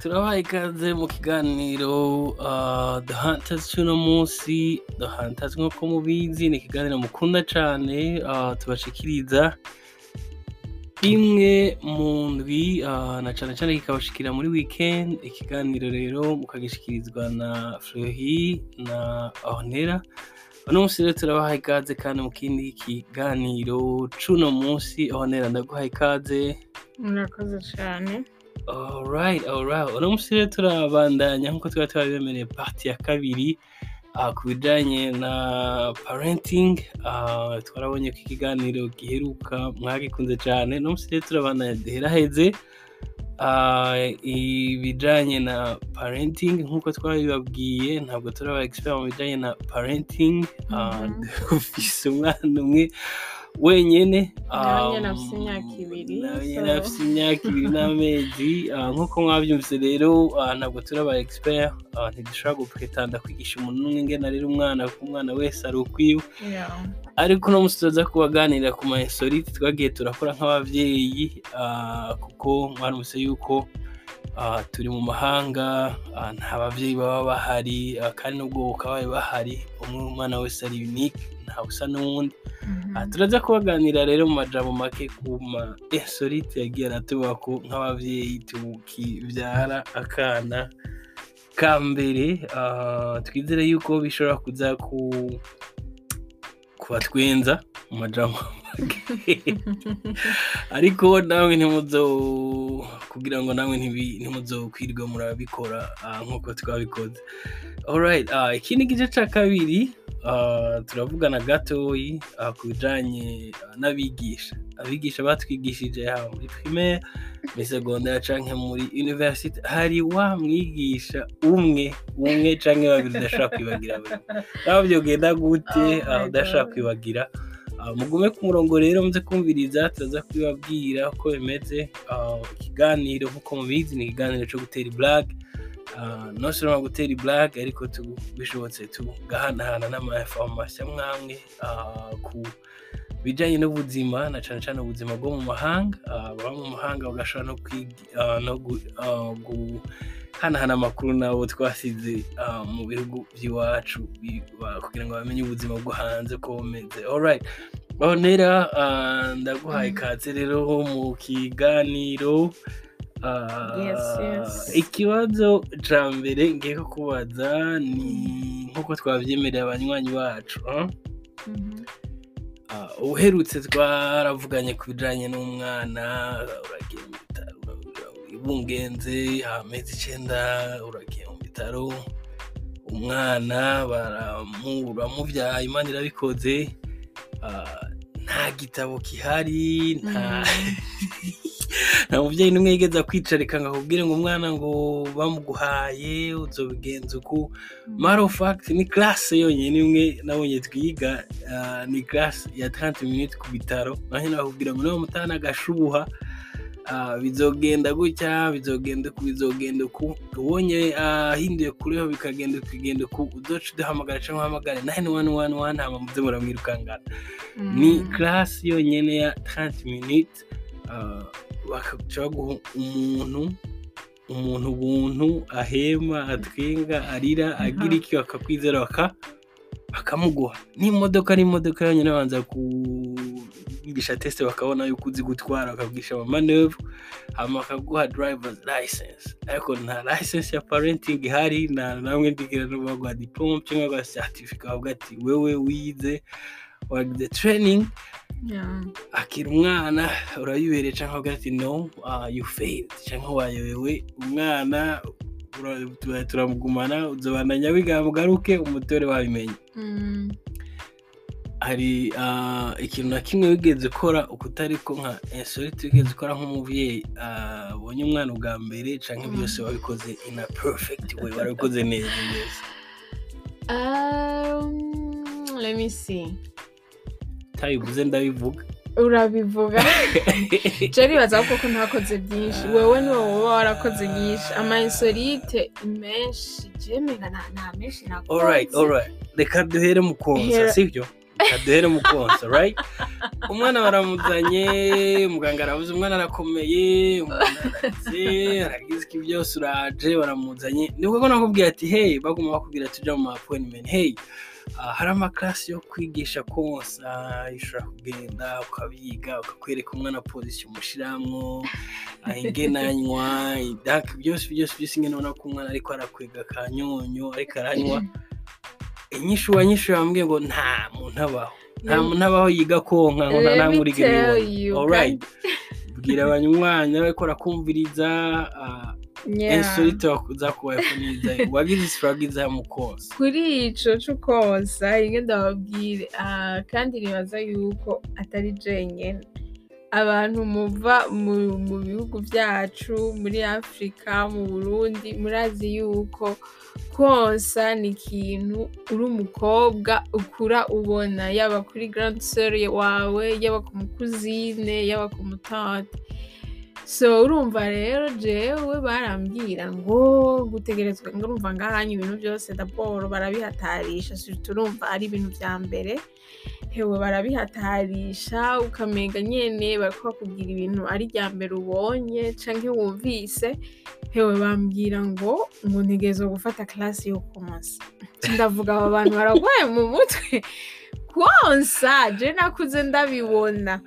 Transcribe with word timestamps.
turabaha 0.00 0.38
ikaze 0.38 0.88
mu 0.94 1.06
kiganiro 1.08 1.94
uh, 2.38 3.00
Hunters 3.22 3.64
cy'uno 3.70 3.96
munsi 3.96 4.80
Hunters 5.00 5.56
nk'uko 5.56 5.80
mubizi 5.86 6.48
ni 6.48 6.56
ikiganiro 6.60 6.98
mukunda 6.98 7.40
cyane 7.42 8.20
uh, 8.22 8.52
tubashikiriza. 8.60 9.56
Rimwe 11.02 11.76
mu 11.82 12.30
ndwi 12.30 12.82
uh, 12.82 13.20
na 13.24 13.30
cyane 13.36 13.52
cyane 13.56 13.76
kikabashikira 13.80 14.32
muri 14.32 14.48
weekend 14.48 15.18
ikiganiro 15.22 15.88
rero 15.90 16.36
mukagishikirizwa 16.36 17.28
na 17.28 17.78
Fleury 17.80 18.62
na 18.78 19.30
Ornella. 19.44 20.02
Uno 20.68 20.80
munsi 20.80 21.02
rero 21.02 21.12
turabaha 21.12 21.54
ikaze 21.54 21.94
kandi 21.94 22.20
mu 22.22 22.30
kindi 22.30 22.72
kiganiro 22.72 24.08
c'uno 24.20 24.50
munsi 24.50 25.08
Ornella 25.12 25.48
ndaguha 25.48 25.84
ikaze. 25.84 26.58
Murakoze 26.98 27.58
cyane 27.76 28.24
Alright, 28.68 29.46
alright. 29.46 29.94
Uno 29.94 30.10
munsi 30.10 30.34
rero 30.34 30.50
turabandanya 30.50 31.54
nk'uko 31.54 31.70
twari 31.70 31.86
twabibemereye 31.86 32.46
parti 32.50 32.88
ya 32.90 32.96
kabiri 32.98 33.54
uh, 34.18 34.34
ku 34.34 34.50
bijanye 34.50 35.14
na 35.14 35.32
parenting 36.02 36.82
uh, 37.06 37.62
twarabonye 37.62 38.10
ko 38.10 38.18
ikiganiro 38.26 38.90
giheruka 38.98 39.70
mwagikunze 39.78 40.34
cyane 40.42 40.82
uno 40.82 40.98
munsi 40.98 41.06
rero 41.14 41.22
turabandanya 41.22 41.78
duheraheze 41.78 42.46
uh, 43.38 44.02
ibijanye 44.26 45.38
na 45.46 45.78
parenting 45.94 46.66
nk'uko 46.66 46.90
twabibabwiye 46.90 48.02
ntabwo 48.02 48.34
turaba 48.34 48.66
expert 48.66 48.98
mu 48.98 49.06
bijanye 49.06 49.36
na 49.46 49.50
parenting. 49.70 50.42
Dufise 51.46 52.10
umwana 52.10 52.42
umwe. 52.42 52.90
Wenyene 53.58 54.32
Nawe 54.52 54.88
nyene 54.88 55.08
um, 55.08 55.14
afise 55.16 55.34
imyaka 55.36 55.72
ibiri, 55.82 56.16
imyaka 57.04 57.48
n'amezi 57.74 58.70
ah, 58.72 58.90
nk'uko 58.92 59.22
mwavyumvise 59.22 59.76
rero 59.78 60.10
ah, 60.40 60.54
ntabwo 60.54 60.80
turi 60.80 61.00
aba 61.00 61.18
expert 61.18 61.72
ah, 61.96 62.10
ntidushobora 62.10 62.58
gupretanda 62.60 63.18
kwigisha 63.18 63.58
umuntu 63.58 63.78
n'umwe 63.80 64.00
ingene 64.00 64.24
arera 64.26 64.46
umwana 64.46 64.88
kuko 64.88 65.04
umwana 65.04 65.32
wese 65.38 65.60
ari 65.68 65.76
ukwiwe. 65.76 66.22
Ariko 67.16 67.48
uno 67.48 67.60
munsi 67.60 67.80
tuza 67.80 68.04
kubaganirira 68.04 68.72
ku 68.72 68.86
ma 68.86 68.96
insolite 69.02 69.50
twagiye 69.56 69.88
turakora 69.90 70.30
nk'abavyeyi 70.36 71.26
ah, 71.60 72.14
kuko 72.22 72.48
mwarumvise 72.78 73.16
yuko 73.24 73.54
turi 74.72 74.88
mu 74.88 75.00
mahanga 75.00 75.96
ah, 76.16 76.32
nta 76.32 76.58
bavyeyi 76.60 76.96
baba 76.96 77.24
bahari 77.24 77.96
ah, 77.98 78.12
kandi 78.12 78.38
n'ubwo 78.38 78.60
bukabaye 78.76 79.06
bahari 79.08 79.64
umwe 79.80 80.02
umwana 80.12 80.36
wese 80.40 80.66
ari 80.66 80.84
unique 80.84 81.20
ntawe 81.46 81.66
usa 81.68 81.86
n'uwundi 81.86 82.34
Mhm. 82.66 82.96
Ah, 82.96 83.06
turaza 83.06 83.38
kubaganira 83.40 84.02
rero 84.04 84.26
mu 84.26 84.34
majambo 84.42 84.72
make 84.74 85.06
ku 85.22 85.38
ma 85.38 85.76
insolite 85.94 86.58
yagiye 86.60 86.86
aratubako 86.90 87.62
nk'abavyeyi 87.62 88.42
tukivyara 88.42 89.84
akana 89.94 90.66
ka 91.54 91.78
mbere 91.80 92.42
ah, 92.56 93.22
twizere 93.22 93.62
yuko 93.70 94.00
bishobora 94.02 94.36
kuza 94.42 94.74
ku 94.76 95.30
kubatwenza 96.86 97.60
mu 97.90 97.98
majambo 97.98 98.38
ariko 100.70 101.20
nawe 101.22 101.56
ntimuzo 101.56 102.02
kugira 103.10 103.42
ngo 103.42 103.54
nawe 103.54 103.74
ntibi- 103.78 104.18
ntimuzokwirwe 104.20 105.02
murabikora 105.06 105.90
ah, 106.04 106.20
nk'uko 106.22 106.54
twabikoze. 106.54 107.18
Ah, 108.32 108.54
ikindi 108.54 108.86
gice 108.86 109.06
ca 109.08 109.26
kabiri. 109.26 109.90
Turavugana 110.86 111.40
gatoyi 111.40 112.20
ah, 112.38 112.52
ku 112.52 112.68
bijanye 112.68 113.52
ah, 113.62 113.76
n'abigisha. 113.78 114.56
Abigisha 114.76 115.22
batwigishije 115.22 116.04
haba 116.06 116.28
muri 116.34 116.46
primaire 116.48 117.00
muri 117.54 117.66
secondaire 117.66 118.20
canke 118.20 118.54
muri 118.54 118.84
university 118.92 119.60
hari 119.64 120.02
wa 120.02 120.36
mwigisha 120.36 121.26
umwe 121.42 121.94
umwe 122.18 122.56
canke 122.56 122.88
babiri 122.88 123.18
udashobora 123.18 123.48
kwibagira 123.48 123.98
buri 123.98 124.16
naho 124.66 124.82
vyogenda 124.82 125.34
gute 125.34 126.02
Oh 126.06 126.12
ah, 126.12 126.28
God. 126.28 126.72
kwibagira? 126.72 127.28
Ah, 127.78 127.92
mugume 127.94 128.30
ku 128.30 128.46
murongo 128.46 128.78
rero 128.80 129.02
muze 129.02 129.20
kumviriza 129.20 129.88
turaza 129.88 130.22
kubibabwira 130.22 131.10
uko 131.10 131.30
bimeze 131.30 131.88
Ah, 132.10 132.36
ikiganiro 132.60 133.28
nk'uko 133.30 133.56
mubizi 133.56 133.96
ni 133.96 134.04
ikiganiro 134.04 134.44
cyo 134.46 134.58
gutera 134.58 134.88
iblag 134.88 135.26
no 136.38 136.52
seulement 136.52 136.82
gutera 136.82 137.12
iblag 137.12 137.58
ariko 137.58 137.86
bishobotse 138.36 138.86
tugahanahana 138.86 139.88
n'amainformation 139.88 140.88
mwamwe 140.90 141.38
ah, 141.62 142.10
ku 142.22 142.42
bijanye 143.24 143.58
n'ubuzima 143.58 144.30
na 144.30 144.40
cane 144.40 144.60
cane 144.60 144.80
ubuzima 144.80 145.16
bwo 145.16 145.30
mu 145.36 145.42
mahanga 145.42 145.98
Ah, 146.06 146.34
baba 146.34 146.50
mu 146.52 146.66
mahanga 146.76 147.08
bagashobora 147.10 147.46
no 147.48 147.56
ah, 148.18 148.38
ah, 149.02 149.32
guhanahana 149.46 150.74
amakuru 150.74 151.12
nabo 151.12 151.46
twasize 151.46 152.24
ah, 152.36 152.64
mu 152.64 152.86
bihugu 152.86 153.26
by'iwacu 153.34 154.06
kugira 154.82 155.04
ngo 155.06 155.14
bamenye 155.14 155.42
ubuzima 155.42 155.74
bwo 155.80 155.92
hanze 155.92 156.36
ko 156.36 156.56
bumeze 156.60 157.02
Ornella 158.00 158.68
ah, 158.76 159.34
ndaguhaye 159.34 159.90
Mm. 159.90 159.96
ikaze 159.96 160.32
rero 160.32 160.82
mu 160.84 161.16
kiganiro 161.16 162.52
Ah. 162.52 162.85
Ikibazo 164.74 165.48
ca 165.86 166.00
mbere 166.16 166.42
ngiye 166.54 166.74
kukubaza 166.80 167.78
ni 167.78 168.08
nk'uko 168.70 168.92
twavyemereye 168.98 169.62
abanywanyi 169.64 170.10
bacu 170.18 170.58
ah? 170.68 170.86
Mhm. 171.46 171.84
Ah, 172.68 172.90
uherutse 173.02 173.60
twaravuganye 173.70 174.74
ku 174.74 174.84
bijanye 174.90 175.26
n'umwana 175.30 176.04
uragiye 176.66 177.02
mu 177.06 177.14
bitaro 177.22 177.72
ibungenze 178.34 179.18
amezi 179.54 179.90
icenda 179.96 180.40
uragiye 180.88 181.24
mu 181.30 181.38
bitaro 181.38 181.84
umwana 182.90 183.86
baramu- 183.90 184.92
baramuvyaye 184.96 185.64
imana 185.66 185.86
irabikoze 185.90 186.56
Ah, 187.42 187.86
nta 188.24 188.50
gitabo 188.58 188.98
gihari 189.06 190.00
nta 190.02 190.42
nta 192.08 192.22
muvyeyi 192.22 192.50
n'umwe 192.50 192.70
yigeze 192.70 192.98
akwicarika 192.98 193.60
ngo 193.60 193.68
akubwire 193.68 194.04
ngo 194.04 194.14
umwana 194.14 194.52
ngo 194.52 194.70
bamuguhaye 195.16 196.34
uzobigenza 196.34 197.18
uku? 197.18 197.52
Matter 197.98 198.20
of 198.24 198.34
fact 198.36 198.68
ni 198.70 198.84
classe 198.84 199.38
yonyine 199.38 199.78
imwe 199.78 200.04
nabonye 200.24 200.60
twiga 200.60 201.24
ah, 201.52 201.86
ni 201.86 202.02
classe 202.02 202.50
ya 202.56 202.68
30 202.68 203.04
minutes 203.04 203.36
ku 203.38 203.46
bitaro 203.52 203.98
naho 204.10 204.28
nakubwira 204.28 204.74
ngo 204.74 204.82
niba 204.82 204.98
mutana 204.98 205.34
agashubuha 205.34 206.06
ah, 206.86 207.16
bizogenda 207.18 207.94
gutya 207.94 208.52
bizogenda 208.52 209.10
uku 209.10 209.20
bizogenda 209.24 209.84
uku 209.84 210.16
ubonye 210.36 210.94
ahinduye 210.96 211.70
kuriho 211.72 212.06
bikagenda 212.08 212.60
bikagenda 212.60 213.04
uku 213.04 213.30
uzoca 213.36 213.72
uduhamagara 213.74 214.20
cyangwa 214.20 214.42
uhamagare? 214.44 214.80
9111 214.80 215.76
hama 215.82 215.98
muze 215.98 216.20
muramwirukangana. 216.20 217.02
Ni 217.56 217.90
Mhm. 217.98 218.12
classe 218.16 218.68
yonyine 218.68 219.16
ya 219.16 219.30
30 219.34 219.84
minutes 219.84 220.44
bakaca 221.70 222.20
baguha 222.22 222.56
umuntu 222.74 223.52
umuntu 224.28 224.68
ubuntu 224.72 225.28
ahema 225.48 226.28
atwenga 226.28 227.08
arira 227.08 227.58
agira 227.58 227.94
iki 227.94 228.16
bakakwizera 228.16 228.80
baka 228.80 229.14
bakamuguha. 229.92 230.58
N'imodoka 230.76 231.36
n'imodoka 231.36 231.86
yonyine 231.86 232.10
babanza 232.10 232.42
kugisha 232.42 234.16
teste 234.16 234.44
bakabona 234.44 234.86
yuko 234.86 235.08
uzi 235.08 235.22
gutwara 235.22 235.72
bakabwisha 235.76 236.14
amamanevre 236.14 236.76
hama 237.34 237.60
bakaguha 237.60 238.06
drivers 238.06 238.58
license. 238.66 239.36
Ariko 239.46 239.76
nta 239.76 240.02
license 240.02 240.56
ya 240.56 240.60
parenting 240.62 241.24
ihari 241.24 241.68
nta 241.68 241.94
namwe 242.00 242.30
ndigira 242.30 242.66
no 242.66 242.80
baguha 242.82 243.14
diplome 243.14 243.60
cyangwa 243.64 243.88
baguha 243.88 244.02
certificate 244.02 244.66
bavuga 244.68 244.90
ati 244.90 245.16
wewe 245.22 245.54
wize 245.54 246.22
wagize 246.90 247.28
training. 247.28 247.78
Yeah. 247.80 248.25
Akira 249.12 249.50
umwana 249.50 250.10
urayibereye 250.40 250.92
cyangwa 250.92 251.20
ugira 251.20 251.34
ati 251.34 251.50
no 251.50 251.90
uh, 252.04 252.28
you 252.30 252.44
failed. 252.44 252.90
Cyangwa 253.04 253.30
wayobewe 253.34 254.04
umwana 254.18 255.02
ura- 255.60 255.86
tura- 256.00 256.24
turamugumana 256.24 257.08
uzobana 257.08 257.58
nyabigambo 257.58 258.08
ugaruke 258.10 258.58
umutore 258.58 259.06
wabimenye. 259.06 259.54
Mm. 259.76 260.30
hari 261.60 262.12
uh, 262.12 262.72
ikintu 262.84 263.10
na 263.14 263.20
kimwe 263.20 263.48
wigeze 263.48 263.88
ukora 263.88 264.28
ukutari 264.28 264.76
ko 264.76 264.94
nka 264.94 265.18
insolite 265.38 265.86
wigeze 265.86 266.10
ukora 266.12 266.34
nk'umuvyeyi 266.36 267.02
uh, 267.16 267.72
abonye 267.72 268.04
umwana 268.04 268.32
ubwa 268.32 268.58
mbere 268.58 268.98
canke 268.98 269.26
Mm. 269.26 269.36
byose 269.36 269.62
wabikoze 269.62 270.10
in 270.28 270.38
a 270.38 270.46
perfect 270.46 271.14
way 271.22 271.32
warabikoze 271.32 271.82
neza 271.82 272.12
neza. 272.30 272.60
Um, 277.62 277.68
let 277.68 277.80
me 277.80 277.86
see. 277.86 277.96
tabivuze 277.96 278.04
ndabivuga. 278.04 278.64
Urabivuga? 278.96 279.84
Je 280.94 281.08
nibaza 281.08 281.42
ko 281.42 281.56
ko 281.56 281.68
ntakoze 281.68 282.18
byinshi. 282.18 282.68
Wewe 282.74 283.00
ni 283.00 283.08
wowe 283.08 283.38
uba 283.38 283.48
warakoze 283.48 284.08
nyinshi 284.08 284.54
ama 284.56 284.80
insolite 284.80 285.70
menshi. 285.84 286.70
Je 286.78 287.00
menga 287.00 287.30
nta 287.30 287.72
menshi 287.78 288.08
nakoze. 288.08 289.10
Reka 289.36 289.64
duhere 289.64 290.00
mu 290.00 290.14
konsa 290.14 290.72
sibyo? 290.72 291.06
Reka 291.38 291.58
duhere 291.64 291.86
mu 291.88 292.00
konsa 292.00 292.48
right? 292.48 292.78
Umwana 293.50 293.80
baramuzanye 293.80 295.28
muganga 295.28 295.62
arabuze 295.62 295.92
umwana 295.92 296.14
arakomeye 296.14 297.22
umwana 297.22 297.46
araze 297.82 298.64
aragize 298.64 299.04
iki 299.04 299.18
byose 299.18 299.58
uraje 299.58 300.16
baramuzanye 300.16 300.92
ni 300.96 301.06
bwo 301.06 301.20
ko 301.20 301.28
nakubwiye 301.28 301.66
ati 301.66 301.86
hey 301.86 302.18
baguma 302.20 302.52
bakubwira 302.52 302.88
tuja 302.88 303.16
mu 303.16 303.22
ma 303.22 303.32
appointment. 303.34 303.86
Hey 303.88 304.14
hari 304.74 305.10
amakarasi 305.10 305.72
yo 305.72 305.80
kwigisha 305.80 306.42
konsa 306.42 307.46
ushobora 307.56 307.86
kugenda 307.90 308.60
ukabiga 308.60 309.40
ukakwereka 309.40 309.90
umwana 309.92 310.20
pozisiyo 310.20 310.68
umushiramwo 310.70 311.66
ah, 312.22 312.36
ingenanywa 312.36 313.56
byose 314.18 314.48
byose 314.48 314.74
byose 314.78 314.94
ingene 314.96 315.14
ubona 315.16 315.32
ko 315.32 315.48
umwana 315.48 315.70
ariko 315.70 315.92
arakwega 315.92 316.40
akanyonyo 316.40 317.32
ariko 317.32 317.60
aranywa. 317.60 318.02
Inyishu 319.10 319.52
wanyishu 319.52 319.92
yambwiye 319.92 320.26
ngo 320.26 320.40
nta 320.40 320.90
muntu 320.94 321.22
abaho. 321.22 321.52
Nta 321.84 322.02
muntu 322.02 322.24
abaho 322.24 322.48
yiga 322.50 322.80
konka 322.80 323.30
ngo 323.30 323.40
nta 323.40 323.56
namwe 323.56 323.78
uriga 323.80 324.06
bwira 325.96 326.24
abanywanyi 326.24 327.00
bariko 327.00 327.20
barakumviriza 327.24 328.08
insolite 329.26 330.08
zakubayeho 330.40 330.94
neza 331.00 331.30
wagize 331.52 331.84
isifuragiza 331.84 332.48
mu 332.48 332.62
konsa 332.74 333.14
kuri 333.16 333.42
ico 333.66 333.90
c'ukonsa 334.02 335.00
rimwe 335.00 335.20
ndababwire 335.20 336.06
ah, 336.18 336.62
kandi 336.70 336.94
nibaza 337.00 337.38
yuko 337.40 337.90
atari 338.20 338.52
jenyene 338.52 339.24
abantu 339.90 340.40
muva 340.44 340.96
mu, 341.22 341.78
bihugu 341.86 342.16
vyacu 342.28 342.96
muri 343.20 343.38
afurika 343.42 344.12
mu 344.32 344.42
burundi 344.52 345.08
murazi 345.22 345.66
yuko 345.76 346.26
konsa 346.96 347.74
ni 347.80 347.88
ikintu 347.88 348.58
uri 348.92 349.04
umukobwa 349.12 349.92
ukura 350.18 350.60
ubona. 350.76 351.24
Yaba 351.38 351.58
kuri 351.68 351.88
grand 351.88 352.18
sœur 352.30 352.54
wawe 352.68 353.24
yaba 353.42 353.60
ku 353.66 353.72
mukuzine 353.80 354.76
yaba 354.90 355.06
ku 355.14 355.20
mutante 355.30 355.96
so 356.86 357.22
urumva 357.24 357.66
rero 357.68 358.08
jewe 358.14 358.80
barambwira 358.80 359.72
ngo 359.74 359.98
gutegerezwa 360.50 361.10
urumva 361.12 361.50
ngahanye 361.54 361.92
ibintu 361.98 362.16
byose 362.22 362.54
daboro 362.54 363.08
barabihatarisha 363.10 364.14
surtout 364.16 364.48
urumva 364.54 364.84
ari 364.94 365.04
ibintu 365.10 365.30
vya 365.38 365.58
mbere. 365.58 365.98
Hewe 366.70 366.94
barabihatarisha 366.98 368.60
ukamenga 368.60 369.18
nyene 369.22 369.78
bariko 369.82 370.02
bakubwira 370.14 370.50
ibintu 370.54 370.82
ari 370.92 371.04
rya 371.10 371.26
mbere 371.34 371.52
ubonye 371.58 372.32
canke 372.40 372.68
wumvise. 372.70 373.58
Hewe 374.14 374.34
bambwira 374.38 375.02
ngo 375.02 375.32
ngo 375.66 375.78
ntegerezwa 375.82 376.26
gufata 376.38 376.62
klasi 376.64 377.08
yo 377.10 377.18
kumosa 377.34 377.82
ndavuga 378.34 378.76
aba 378.78 378.88
bantu 378.94 379.14
baragwaye 379.18 379.64
mu 379.74 379.82
mutwe. 379.90 380.38
Konsa 381.10 382.10
je 382.18 382.32
nakuze 382.32 382.82
ndabibona. 382.82 383.80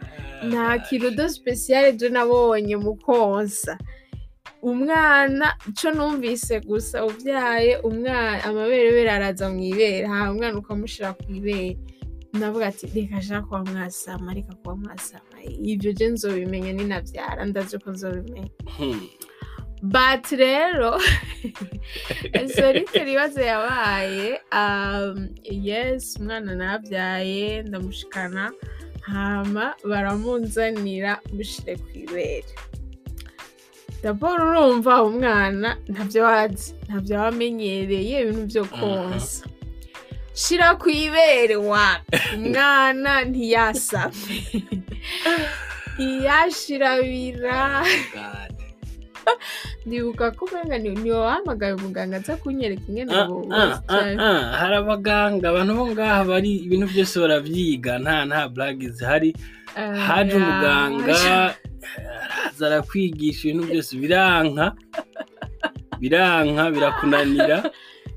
Nta 0.47 0.79
kintu 0.79 1.11
do 1.11 1.29
speciale 1.29 1.93
je 1.93 2.09
nabonye 2.09 2.75
mu 2.77 2.95
konsa 2.95 3.77
umwana 4.61 5.55
ico 5.69 5.89
numvise 5.91 6.59
gusa 6.59 7.05
uvyaye 7.05 7.77
umwana 7.89 8.43
amaberebere 8.43 9.09
araza 9.11 9.45
mw'ibere 9.49 10.07
ha 10.07 10.31
umwana 10.31 10.57
ukamushira 10.59 11.13
kw'ibere 11.13 11.77
navuga 12.33 12.67
ati 12.67 12.85
reka 12.95 13.21
shaka 13.21 13.41
kuba 13.47 13.63
mwasama 13.71 14.33
reka 14.33 14.53
kuba 14.59 14.75
mwasama. 14.75 15.35
Ivyo 15.71 15.93
je 15.93 16.07
nzobimenya 16.07 16.73
ninavyara 16.73 17.45
ndazi 17.45 17.79
ko 17.79 17.91
nzobimenya 17.91 18.51
but 19.81 20.25
rero 20.31 20.99
solite 22.55 22.99
ibibazo 23.01 23.41
yabaye 23.41 24.39
um, 24.51 25.29
yes 25.43 26.17
umwana 26.19 26.55
nabyaye 26.55 27.63
ndamushikana. 27.63 28.51
Hama 29.01 29.75
baramunzanira 29.89 31.19
mushire 31.33 31.75
kw'ibere 31.83 32.53
daboro 34.03 34.43
urumva 34.49 35.03
umwana 35.03 35.69
ntavyo 35.91 36.23
wazi 36.23 36.73
ntavyo 36.87 37.15
wamenyereye 37.19 38.15
ibintu 38.23 38.45
vyo 38.51 38.65
konsa. 38.65 39.43
Shira 40.33 40.69
kw'ibere 40.79 41.55
wapi 41.55 42.15
umwana 42.35 43.11
ntiyasame. 43.29 44.37
Ntiyashirabira. 45.99 47.83
ndibuka 49.85 50.31
ko 50.31 50.45
umenga 50.45 50.77
ni 50.77 50.89
ni 50.89 51.11
wahamagaye 51.11 51.73
umuganga 51.73 52.17
aza 52.17 52.35
kunyereka 52.41 52.81
ingene 52.89 53.11
Ah, 53.13 53.29
ubu 53.29 53.53
ah, 53.53 53.81
ah, 53.87 54.15
ah, 54.19 54.41
hari 54.59 54.75
abaganga 54.75 55.45
abantu 55.49 55.71
bo 55.77 55.85
ngaha 55.91 56.21
bari 56.29 56.51
ibintu 56.65 56.85
byose 56.91 57.15
baravyiga 57.19 57.91
nta 58.03 58.15
nta 58.29 58.41
blague 58.53 58.89
zihari. 58.89 59.29
Haje 60.05 60.33
umuganga 60.35 61.15
araza 62.23 62.63
arakwigisha 62.67 63.41
ibintu 63.47 63.63
byose 63.69 63.91
biranka 64.01 64.65
biranka 66.01 66.63
birakunanira. 66.71 67.57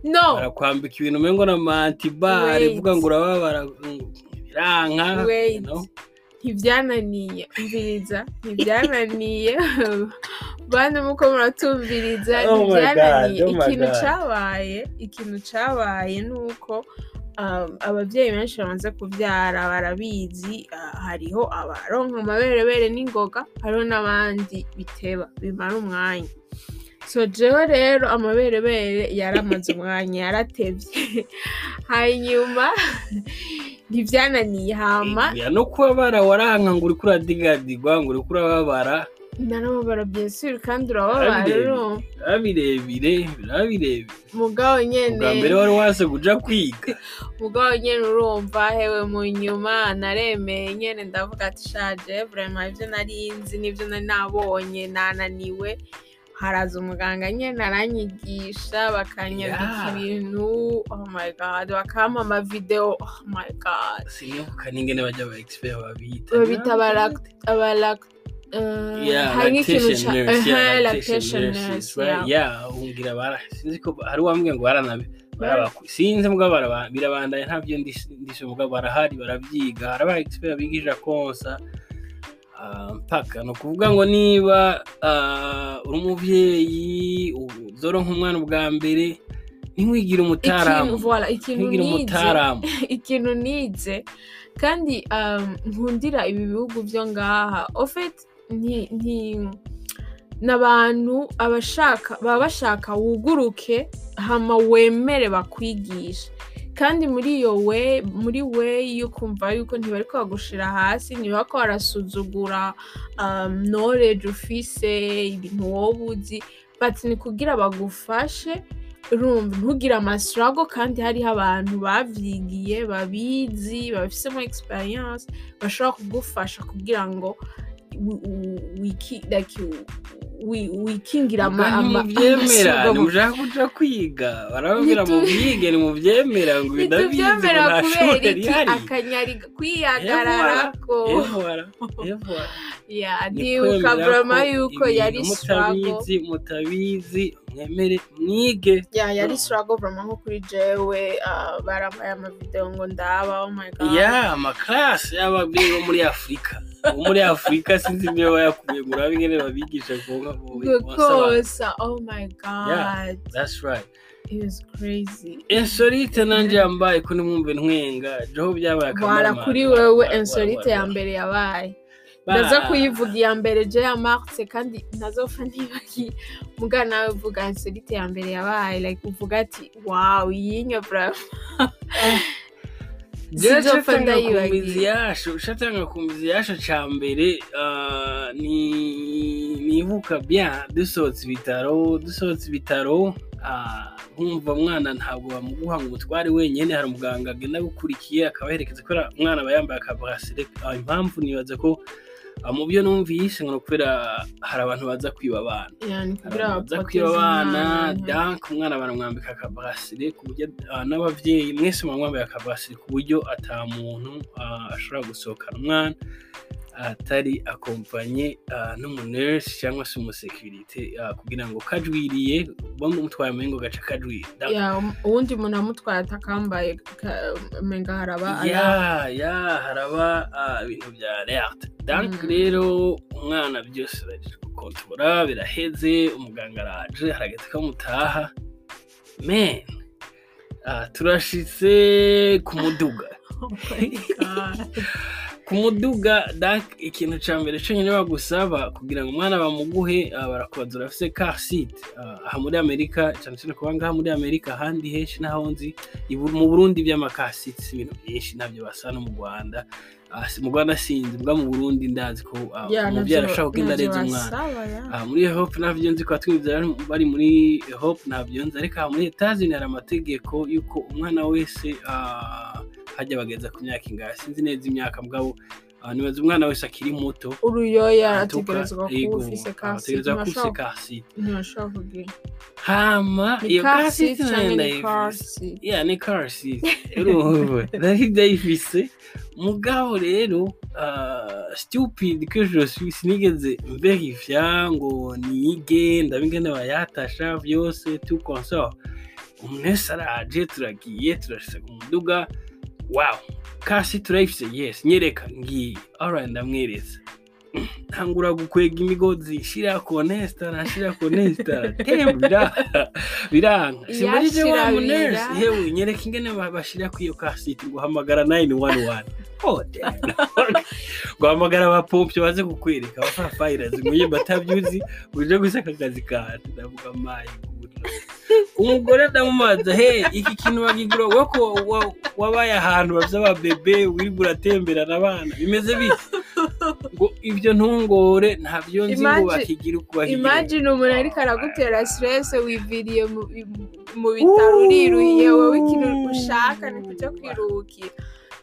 No. 0.05 0.35
Barakwambika 0.35 0.94
ibintu 0.99 1.19
umengo 1.19 1.47
na 1.47 1.56
mantibare 1.56 2.64
ivuga 2.73 2.91
ngo 2.97 3.06
urababara 3.06 3.61
biranka 4.47 5.06
ntibyananiye 6.43 7.44
umviriza 7.59 8.19
ntibyananiye 8.43 9.53
bane 10.73 10.99
muko 11.01 11.23
muratumviriza 11.31 12.37
Oh 12.49 12.57
ntibyananiye 12.65 13.43
oh 13.45 13.51
ikintu 13.53 13.87
God. 13.87 14.01
cabaye 14.01 14.79
ikintu 14.99 15.39
cabaye 15.49 16.17
ni 16.23 16.33
uko 16.33 16.85
um, 17.39 17.69
abavyeyi 17.81 18.31
benshi 18.33 18.59
bamaze 18.61 18.91
kuvyara 18.91 19.69
barabizi 19.69 20.67
ah, 20.73 20.97
hariho 21.07 21.43
abaronka 21.61 22.21
amaberebere 22.21 22.89
n'ingoga 22.89 23.41
hariho 23.63 23.85
n'abandi 23.85 24.67
biteba 24.77 25.29
bimara 25.41 25.77
umwanya. 25.77 26.29
So 27.07 27.27
jewe 27.27 27.67
rero 27.67 28.09
amaberebere 28.09 29.11
yaramaze 29.13 29.73
umwanya 29.75 30.19
yaratevye. 30.25 31.27
Hanyuma 31.93 32.71
ntivyananiye 33.91 34.75
hama 34.75 35.33
Ya 35.35 35.51
no 35.51 35.65
kubabara 35.67 36.23
waranka 36.23 36.75
ngo 36.75 36.85
uriko 36.87 37.07
uradigadigwa 37.07 38.01
ngo 38.03 38.09
uriko 38.11 38.29
urababara 38.31 39.07
narababara 39.38 40.05
byesuri 40.05 40.58
kandi 40.61 40.93
urababara 40.93 41.44
biba 41.44 42.38
birebire 42.43 43.14
biba 43.38 43.58
birebire 43.64 44.06
mugabo 44.37 44.82
nyene 44.84 45.17
ubwa 45.17 45.34
mbere 45.34 45.55
wari 45.55 45.73
waze 45.81 46.05
kuja 46.06 46.37
kwiga 46.44 46.93
mugabo 47.40 47.76
nyene 47.76 48.05
urumva 48.12 48.70
hewe 48.76 49.00
mu 49.12 49.23
nyuma 49.25 49.94
naremeye 49.94 50.75
nyene 50.75 51.05
ndavuga 51.05 51.46
ati 51.46 51.69
shaje 51.69 52.25
vrema 52.31 52.69
ivyo 52.69 52.87
nari 52.93 53.30
nzi 53.38 53.59
n'ivyo 53.59 53.88
nari 53.88 54.07
nabonye 54.07 54.87
nananiwe 54.87 55.71
haraza 56.40 56.80
umuganga 56.80 57.33
nyene 57.33 57.64
aranyigisha 57.64 58.92
bakanyandika 58.92 59.88
ibintu 59.90 60.47
oh 60.92 61.04
my 61.16 61.30
god 61.40 61.66
bakampa 61.73 62.21
amavideo 62.21 62.88
oh 63.00 63.16
my 63.26 63.49
god. 63.64 64.02
Sinibuka 64.09 64.71
n'ingene 64.71 65.02
bajya 65.02 65.25
aba 65.25 65.38
expert 65.38 65.76
babita 65.83 66.37
babita 66.38 66.71
abalak- 66.75 67.25
eh, 68.52 69.06
Yeah, 69.09 69.37
nk'ikintu 69.49 69.88
lactation 69.88 70.12
nurse, 70.14 70.47
yeah, 70.49 70.80
lactation 70.80 71.42
nurse, 71.52 71.97
right? 71.97 72.28
yeah. 72.28 72.68
Umbwira 72.71 73.14
bara. 73.14 73.38
Sinzi 73.56 73.78
ko 73.80 73.97
hari 74.04 74.21
uwambwiye 74.23 74.54
ngo 74.54 74.62
baranabe 74.64 75.04
sinzi 75.87 76.28
mbwa 76.28 76.88
birabandanya 76.90 77.47
ntabyo 77.47 77.78
ndis- 77.78 78.06
ndishe 78.21 78.44
mbwa 78.47 78.68
barahari 78.68 79.16
baravyiga 79.16 79.88
hari 79.90 80.02
aba 80.02 80.18
expert 80.18 80.59
bigisha 80.59 80.94
konsa 80.94 81.59
ah, 82.61 82.94
mpaka. 82.94 83.42
Ni 83.42 83.50
ukuvuga 83.50 83.90
ngo 83.90 84.04
niba 84.04 84.85
ah, 85.02 85.80
uri 85.85 85.99
umuvyeyi 85.99 87.32
uzoronka 87.75 88.11
umwana 88.12 88.38
ubwa 88.38 88.71
mbere 88.71 89.18
ntiwigire 89.76 90.23
umutaramu 90.23 90.94
ntiwigire 91.00 91.82
nize. 91.85 91.94
umutaramu 91.94 92.61
ikintu 92.97 93.35
nize. 93.35 94.04
Kandi 94.61 95.00
um, 95.11 95.56
nkundira 95.66 96.26
ibi 96.28 96.44
bihugu 96.47 96.82
byo 96.85 97.06
ngaha. 97.06 97.66
Ofet 97.75 98.14
nti 98.50 99.38
n'abantu 100.40 101.28
abashaka 101.38 102.16
baba 102.22 102.38
bashaka 102.40 102.94
wuguruke 102.94 103.88
hama 104.16 104.56
wemere 104.56 105.28
bakwigisha 105.28 106.30
kandi 106.75 107.06
muri 107.06 107.30
iyo 107.38 107.56
we 107.68 108.00
muri 108.02 108.42
we 108.42 108.96
yo 109.00 109.08
kumva 109.08 109.52
yuko 109.52 109.76
ntibariko 109.78 110.18
bagushira 110.18 110.66
hasi 110.66 111.14
ntibako 111.14 111.58
barasuzugura 111.58 112.75
um, 113.22 113.62
knowledge 113.64 114.28
ufise 114.28 114.90
ibintu 115.28 115.72
wowe 115.75 116.02
uzi 116.08 116.42
but 116.80 117.04
ni 117.04 117.16
kugira 117.16 117.56
bagufashe 117.56 118.62
urumva 119.12 119.56
ntugire 119.56 119.94
amasirago 119.94 120.66
kandi 120.66 121.00
hariho 121.04 121.28
abantu 121.30 121.78
bavyigiye 121.78 122.87
babizi 122.87 123.92
babifisemo 123.92 124.40
experience 124.40 125.26
bashobora 125.61 125.92
kugufasha 125.96 126.62
kugira 126.64 127.06
ngo 127.06 127.37
wikingira 130.84 131.44
ntimubyemera 131.49 132.72
ntimushaka 132.90 133.32
kuja 133.38 133.64
kwiga. 133.76 134.30
Barababwira 134.52 135.02
mu 135.06 135.16
ntimubyemera 135.22 136.54
ngo 136.64 136.72
ibi 136.75 136.87
ndabizi 136.87 137.22
ngo 137.22 137.30
ntitubyemera 137.30 137.62
nta 137.68 137.78
kubera 137.82 138.06
shuri 138.06 138.18
iki? 138.18 138.32
rihari. 138.38 138.70
Akanyari 138.76 139.32
ya 143.02 143.14
Ni 143.30 143.32
ndibuka 143.32 143.90
burama 143.96 144.37
ko 144.40 144.46
yuko 144.52 144.84
yari 144.88 145.20
struggle. 145.25 146.18
mutabizi 146.28 147.25
mwemere 147.54 147.96
mwige. 148.20 148.75
Ya 148.92 149.12
yari 149.12 149.37
struggle 149.38 149.76
burama 149.80 150.02
nko 150.04 150.16
kuri 150.16 150.40
jewe 150.50 151.00
ah, 151.25 151.61
barambaye 151.66 152.11
amavideo 152.12 152.70
ngo 152.70 152.87
ndaba 152.87 153.42
oh 153.42 153.50
my 153.50 153.70
god. 153.70 153.92
Ya 153.94 154.32
amakarasi 154.32 155.16
y'ababyeyi 155.16 155.72
bo 155.72 155.80
muri 155.87 156.02
afurika 156.02 156.62
bo 156.83 157.03
muri 157.07 157.21
afurika 157.23 157.79
sinzi 157.79 158.07
niba 158.11 158.31
bayakuye 158.31 158.81
ngo 158.83 158.91
urabe 158.97 159.15
ingene 159.15 159.37
babigisha 159.43 159.95
kuvuga 160.07 160.31
ngo 160.35 160.53
gukosa 160.59 161.75
oh 161.81 162.01
my 162.01 162.27
god. 162.43 162.69
Yeah. 162.69 163.15
that's 163.35 163.62
right. 163.62 163.87
Insolite 165.49 166.25
nanje 166.25 166.57
yambaye 166.57 167.01
ko 167.01 167.15
nimwumve 167.15 167.55
ntwenga 167.55 168.27
jeho 168.33 168.53
byabaye 168.53 168.91
akamaro 168.91 169.35
kuri 169.45 169.67
wewe 169.67 170.05
insolite 170.19 170.71
ya 170.71 170.87
mbere 170.87 171.12
yabaye. 171.12 171.77
Ndaza 172.27 172.61
kuyivuga 172.61 173.12
iya 173.19 173.35
mbere 173.35 173.65
je 173.65 173.81
ya 173.81 173.97
marse 173.97 174.47
kandi 174.47 174.85
ntazopfa 174.97 175.45
ntibagiye. 175.45 176.12
Muga 176.59 176.85
nawe 176.85 177.09
uvuga 177.09 177.49
insolite 177.49 177.95
ya 177.95 178.09
mbere 178.09 178.31
yabaye 178.31 178.81
like 178.81 179.03
uvuga 179.05 179.39
ati 179.39 179.71
wow 179.85 180.31
yinyo 180.33 180.81
bravo. 180.81 181.19
Shatanga 183.41 184.12
ku 184.21 184.55
mizi 184.55 184.83
yasho 184.85 185.31
shatanga 185.39 185.87
ku 185.87 185.99
mizi 186.01 186.27
yasho 186.29 186.55
ca 186.67 186.87
mbere 186.89 187.39
ah, 187.57 188.29
ni 188.35 189.57
nibuka 189.67 190.21
bien 190.21 190.53
dusohotse 190.75 191.25
ibitaro 191.25 191.99
dusohotse 191.99 192.49
ibitaro 192.49 193.15
ah, 193.45 193.97
nkumva 194.12 194.55
mwana 194.55 194.95
ntabwo 194.95 195.29
bamuguha 195.35 195.77
ngo 195.81 195.87
umutware 195.89 196.29
wenyine 196.31 196.75
hari 196.75 196.87
umuganga 196.89 197.31
agenda 197.31 197.61
gukurikiye 197.62 198.27
akabaherekeza 198.29 198.83
kubera 198.83 199.11
umwana 199.19 199.41
aba 199.43 199.53
yambaye 199.53 199.81
akabrasire 199.81 200.47
Ah, 200.65 200.75
impamvu 200.77 201.21
nibaza 201.21 201.57
ko 201.57 201.81
mu 202.57 202.67
byo 202.67 202.83
numvise 202.83 203.45
ngo 203.45 203.51
ni 203.51 203.59
ukubera 203.62 203.91
hari 204.41 204.62
abantu 204.62 204.85
baza 204.91 205.11
kwiba 205.11 205.39
abana 205.39 205.71
baza 206.61 206.83
kwiba 206.85 207.09
abana 207.09 207.62
umwana. 207.62 208.07
dank 208.07 208.41
umwana 208.51 208.79
baramwambika 208.79 209.31
akabrasire 209.33 210.11
ku 210.17 210.23
buryo 210.27 210.49
ah, 210.73 210.85
n'ababyeyi 210.85 211.53
mwese 211.53 211.87
mwamwambaye 211.87 212.25
akabrasire 212.25 212.77
ku 212.77 212.87
buryo 212.93 213.23
ata 213.33 213.67
muntu 213.67 214.12
ah, 214.41 214.75
ashobora 214.75 215.07
gusohokana 215.09 215.57
umwana 215.59 215.95
atari 216.75 217.43
akompanye 217.47 218.38
ah, 218.55 218.75
n'umunurse 218.76 219.50
cyangwa 219.61 219.85
se 219.85 219.99
umusekirite 220.00 220.93
ah, 221.02 221.14
kugira 221.14 221.49
ngo 221.49 221.59
kajwiriye 221.61 222.49
bamutwaye 222.81 223.31
amengo 223.33 223.57
gaca 223.61 223.81
kajwira 223.81 224.29
uwundi 225.05 225.37
muntu 225.37 225.57
amutwaye 225.59 225.99
atakambaye 226.00 226.75
ka- 227.00 227.35
menga 227.62 227.93
haraba 227.95 228.45
ya 228.47 229.09
ya 229.09 229.35
haraba 229.64 230.29
ah, 230.33 230.64
ibintu 230.64 230.91
bya 230.97 231.19
alerte 231.19 231.69
donc 231.85 232.12
Mm. 232.23 232.29
rero 232.29 232.95
umwana 233.17 233.62
byose 233.62 234.07
bari 234.07 234.26
gukontorora 234.43 235.26
biraheze 235.26 236.09
umuganga 236.17 236.61
araje 236.62 237.12
harageze 237.12 237.47
ko 237.52 237.59
mutaha 237.62 238.31
men 239.23 239.61
turashitse 240.93 242.41
ku 242.45 242.57
muduga. 242.59 243.09
Oh. 243.43 243.49
ku 245.52 245.56
muduga 245.61 246.14
donc 246.40 246.64
ikintu 246.80 247.18
cya 247.21 247.37
mbere 247.40 247.61
cyonyine 247.61 247.90
bagusaba 247.92 248.71
kugira 248.73 249.04
ngo 249.04 249.11
umwana 249.12 249.37
bamuguhe 249.38 250.09
ah, 250.16 250.28
barakubaza 250.28 250.78
urafise 250.78 251.11
car 251.12 251.37
seat. 251.38 251.68
Ah, 252.00 252.18
aha 252.26 252.38
muri 252.40 252.56
amerika 252.56 253.12
cyane 253.21 253.37
cyane 253.37 253.52
kuba 253.54 253.75
ngaha 253.76 253.92
muri 253.92 254.09
amerika 254.11 254.54
ahandi 254.56 254.88
henshi 254.88 255.21
naho 255.23 255.50
nzi 255.52 255.75
ibu- 256.09 256.32
mu 256.32 256.49
burundi 256.49 256.80
by'amakasiti 256.82 257.61
si 257.62 257.71
ibintu 257.76 257.94
byinshi 258.00 258.37
ntabyo 258.37 258.64
basa 258.64 258.88
no 258.92 259.00
mu 259.04 259.11
rwanda. 259.12 259.66
Ah, 260.12 260.28
mu 260.44 260.49
rwanda 260.52 260.76
sinzi 260.76 261.16
mbwa 261.21 261.32
mu 261.37 261.44
burundi 261.52 261.88
ndazi 261.88 262.21
ko 262.25 262.37
umubyeyi 262.88 263.18
arashobora 263.25 263.50
kugenda 263.50 263.73
navyo 263.76 263.88
areza 263.88 264.00
umwana. 264.04 265.04
muri 265.09 265.23
hope 265.28 265.54
ntabyo 265.61 265.88
nzi 265.92 266.02
ko 266.04 266.11
abatwumviza 266.14 266.50
bari 266.88 267.04
muri 267.12 267.30
hope 267.80 268.00
ntabyo 268.09 268.40
nzi 268.47 268.56
ariko 268.61 268.76
aha 268.80 268.88
muri 268.92 269.04
etazini 269.12 269.52
hari 269.56 269.64
amategeko 269.68 270.35
y'uko 270.52 270.76
umwana 270.92 271.21
wese 271.32 271.68
hajya 272.96 273.16
bageza 273.18 273.50
ku 273.50 273.64
myaka 273.64 273.84
ingana 273.90 274.14
sinzi 274.16 274.42
neza 274.42 274.68
imyaka 274.68 275.02
mugabo 275.02 275.37
nibaza 275.94 276.22
umwana 276.22 276.46
wese 276.46 276.66
akiri 276.66 276.92
muto. 276.92 277.34
Uruyoya 277.42 278.20
ategerezwa 278.20 278.88
kuba 278.88 279.16
ufise 279.16 279.50
ntibashobora 279.50 280.52
kasiti 280.52 281.20
ntibashobora 281.20 281.72
kugira. 281.75 282.12
Hama 282.62 283.28
iyo 283.49 283.62
kasi 283.62 283.82
kasiti 283.82 284.22
cyangwa 284.25 284.56
na 284.56 284.64
yo 284.64 284.78
ndayifise 284.78 285.58
ya 285.62 285.84
ni 285.84 285.96
karasiti 285.96 286.70
urumva 287.00 287.66
nari 287.78 288.06
ndayifise 288.08 288.90
mugabo 289.37 289.99
rero 289.99 290.54
ah, 290.78 291.50
stupid 291.54 292.28
que 292.30 292.46
je 292.46 292.66
suis 292.66 292.94
sinigeze 292.94 293.56
verifya 293.82 294.70
ngo 294.72 295.16
nige 295.16 296.02
ndabe 296.02 296.25
ingene 296.26 296.50
bayatasha 296.50 297.37
vyose 297.37 297.99
tout 297.99 298.22
consort. 298.22 298.76
Wese 299.64 299.92
araje 299.92 300.46
turagiye 300.46 301.16
turashitse 301.16 301.58
ku 301.61 301.72
muduga 301.72 302.26
wow. 302.92 303.16
Kasi 303.64 303.99
turayifise 304.00 304.46
yes. 304.52 304.84
Nyereka. 304.84 305.28
Ngiye 305.30 305.78
alright 305.99 306.30
ndamweretse 306.30 306.99
ntangura 307.88 308.32
gukwega 308.32 308.80
imigozi. 308.80 309.44
Shira 309.44 309.80
konesta 309.80 310.66
shira 310.75 310.92
konesta 310.92 311.72
temba 311.72 312.12
biraha 312.12 312.88
biranka 313.30 313.94
simarije 313.94 314.44
wa 314.44 314.70
munesi. 314.70 315.34
hewe 315.38 315.70
nyereka 315.70 316.00
ingene 316.04 316.32
ba- 316.32 316.50
bashira 316.50 316.88
ku 316.90 317.02
iyo 317.02 317.14
kasiti 317.14 317.66
guhamagara 317.66 318.25
911 318.25 319.02
oh 319.44 319.62
damn 319.64 320.00
guhamagara 321.20 321.66
abapompi 321.66 322.20
baze 322.20 322.44
kukwereka. 322.44 323.02
Abafayirazi 323.02 323.82
muye 323.82 324.06
batabyuzi 324.06 324.82
uje 325.14 325.38
gusaka 325.38 325.70
akazi 325.70 326.02
kacu 326.02 326.49
ndavuga 326.52 326.92
mayi 326.92 327.28
umugore 328.59 329.09
ndamubaza 329.09 329.73
he 329.75 330.05
iki 330.12 330.33
kintu 330.37 330.62
bagigura 330.67 331.05
wowe 331.07 331.25
ko 331.33 331.41
wa- 331.71 331.93
wabaye 332.17 332.53
ahantu 332.53 332.95
bafite 332.95 333.17
ababebe 333.19 333.87
wirirwa 333.87 334.21
uratemberana 334.21 334.95
abana. 334.97 335.33
Bimeze 335.39 335.73
bite? 335.81 336.05
Ngo 336.95 337.07
ibyo 337.23 337.51
ntungore 337.57 338.29
ntabyo 338.43 338.81
nzi 338.89 339.03
ngo 339.03 339.27
bakigira 339.31 339.77
uko 339.79 339.93
bakigira 339.99 340.19
imagine 340.19 340.67
umuntu 340.71 340.95
ariko 341.01 341.17
aragutera 341.21 341.87
stress 341.87 342.29
wiviriye 342.47 343.03
mu- 343.12 343.29
mu 344.01 344.09
bitaro 344.17 344.57
uriruhiye 344.65 345.29
wowe 345.31 345.57
ikintu 345.62 345.89
ushaka 346.12 346.65
ni 346.71 346.81
kujya 346.87 347.09
kwiruhukira 347.17 347.91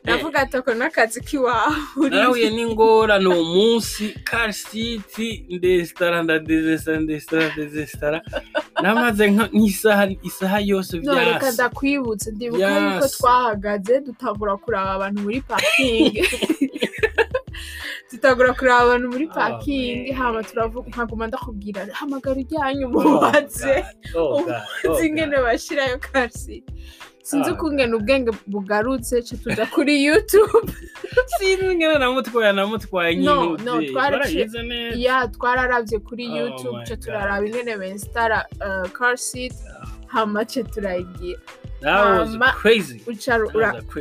ndavuga 0.03 0.39
ati 0.39 0.57
ako 0.57 0.71
n'akazi 0.73 1.19
k'iwawe. 1.21 2.09
Narahuye 2.09 2.49
n'ingorane 2.49 3.27
uwo 3.27 3.43
munsi 3.43 4.15
karisiti 4.23 5.45
ndesitara 5.49 6.23
ndadezesitara 6.23 6.99
ndesitara 6.99 7.45
ndezesitara 7.53 8.19
namaze 8.81 9.23
nk'isaha 9.31 10.03
isaha 10.23 10.59
yose 10.59 10.97
no 10.97 11.13
reka 11.19 11.39
byasa 11.39 11.51
ndakwibutse 11.53 12.31
ndibuka 12.31 12.69
yuko 12.79 13.07
twahagaze 13.07 13.93
dutangura 14.01 14.57
kuraba 14.57 14.91
abantu 14.95 15.19
muri 15.21 15.41
pakingi 15.41 16.23
dutangura 18.11 18.53
kuraba 18.53 18.83
abantu 18.83 19.07
muri 19.11 19.25
Oh, 19.29 19.33
pakingi 19.35 20.11
hama 20.11 20.43
turavuga 20.43 20.87
nkaguma 20.89 21.27
ndakubwira 21.27 21.87
hamagara 21.91 22.39
ujyanye 22.39 22.85
Oh, 22.85 22.89
umubatse. 22.89 23.83
Oh, 24.15 24.43
God. 24.43 24.55
Oh, 24.87 24.91
uzi 24.95 25.07
ingene 25.07 25.35
God. 25.37 25.45
bashirayo 25.45 25.97
kasi 25.99 26.63
sinzi 27.29 27.49
Ah. 27.49 27.53
ukungene 27.53 27.93
ubwenge 27.95 28.31
bugarutse 28.47 29.21
ca 29.21 29.35
tuja 29.43 29.65
kuri 29.65 30.03
youtube. 30.05 30.71
Sinzi 31.37 31.75
namutwaye 32.53 33.15
No, 33.15 33.35
nk'intuzi 33.35 33.65
no, 33.65 33.81
twaraciye- 33.81 34.11
barayize 34.11 34.61
neza. 34.63 34.97
Ya 34.99 35.27
twararavye 35.27 35.99
kuri 35.99 36.25
Oh 36.25 36.83
ca 36.83 36.95
God. 36.95 36.99
turaraba 37.03 37.45
ingene 37.47 37.77
benstara 37.77 38.45
uh, 38.65 38.89
car 38.91 39.17
seat 39.17 39.53
hama 40.07 40.45
ca 40.45 40.63
turayigira. 40.63 41.39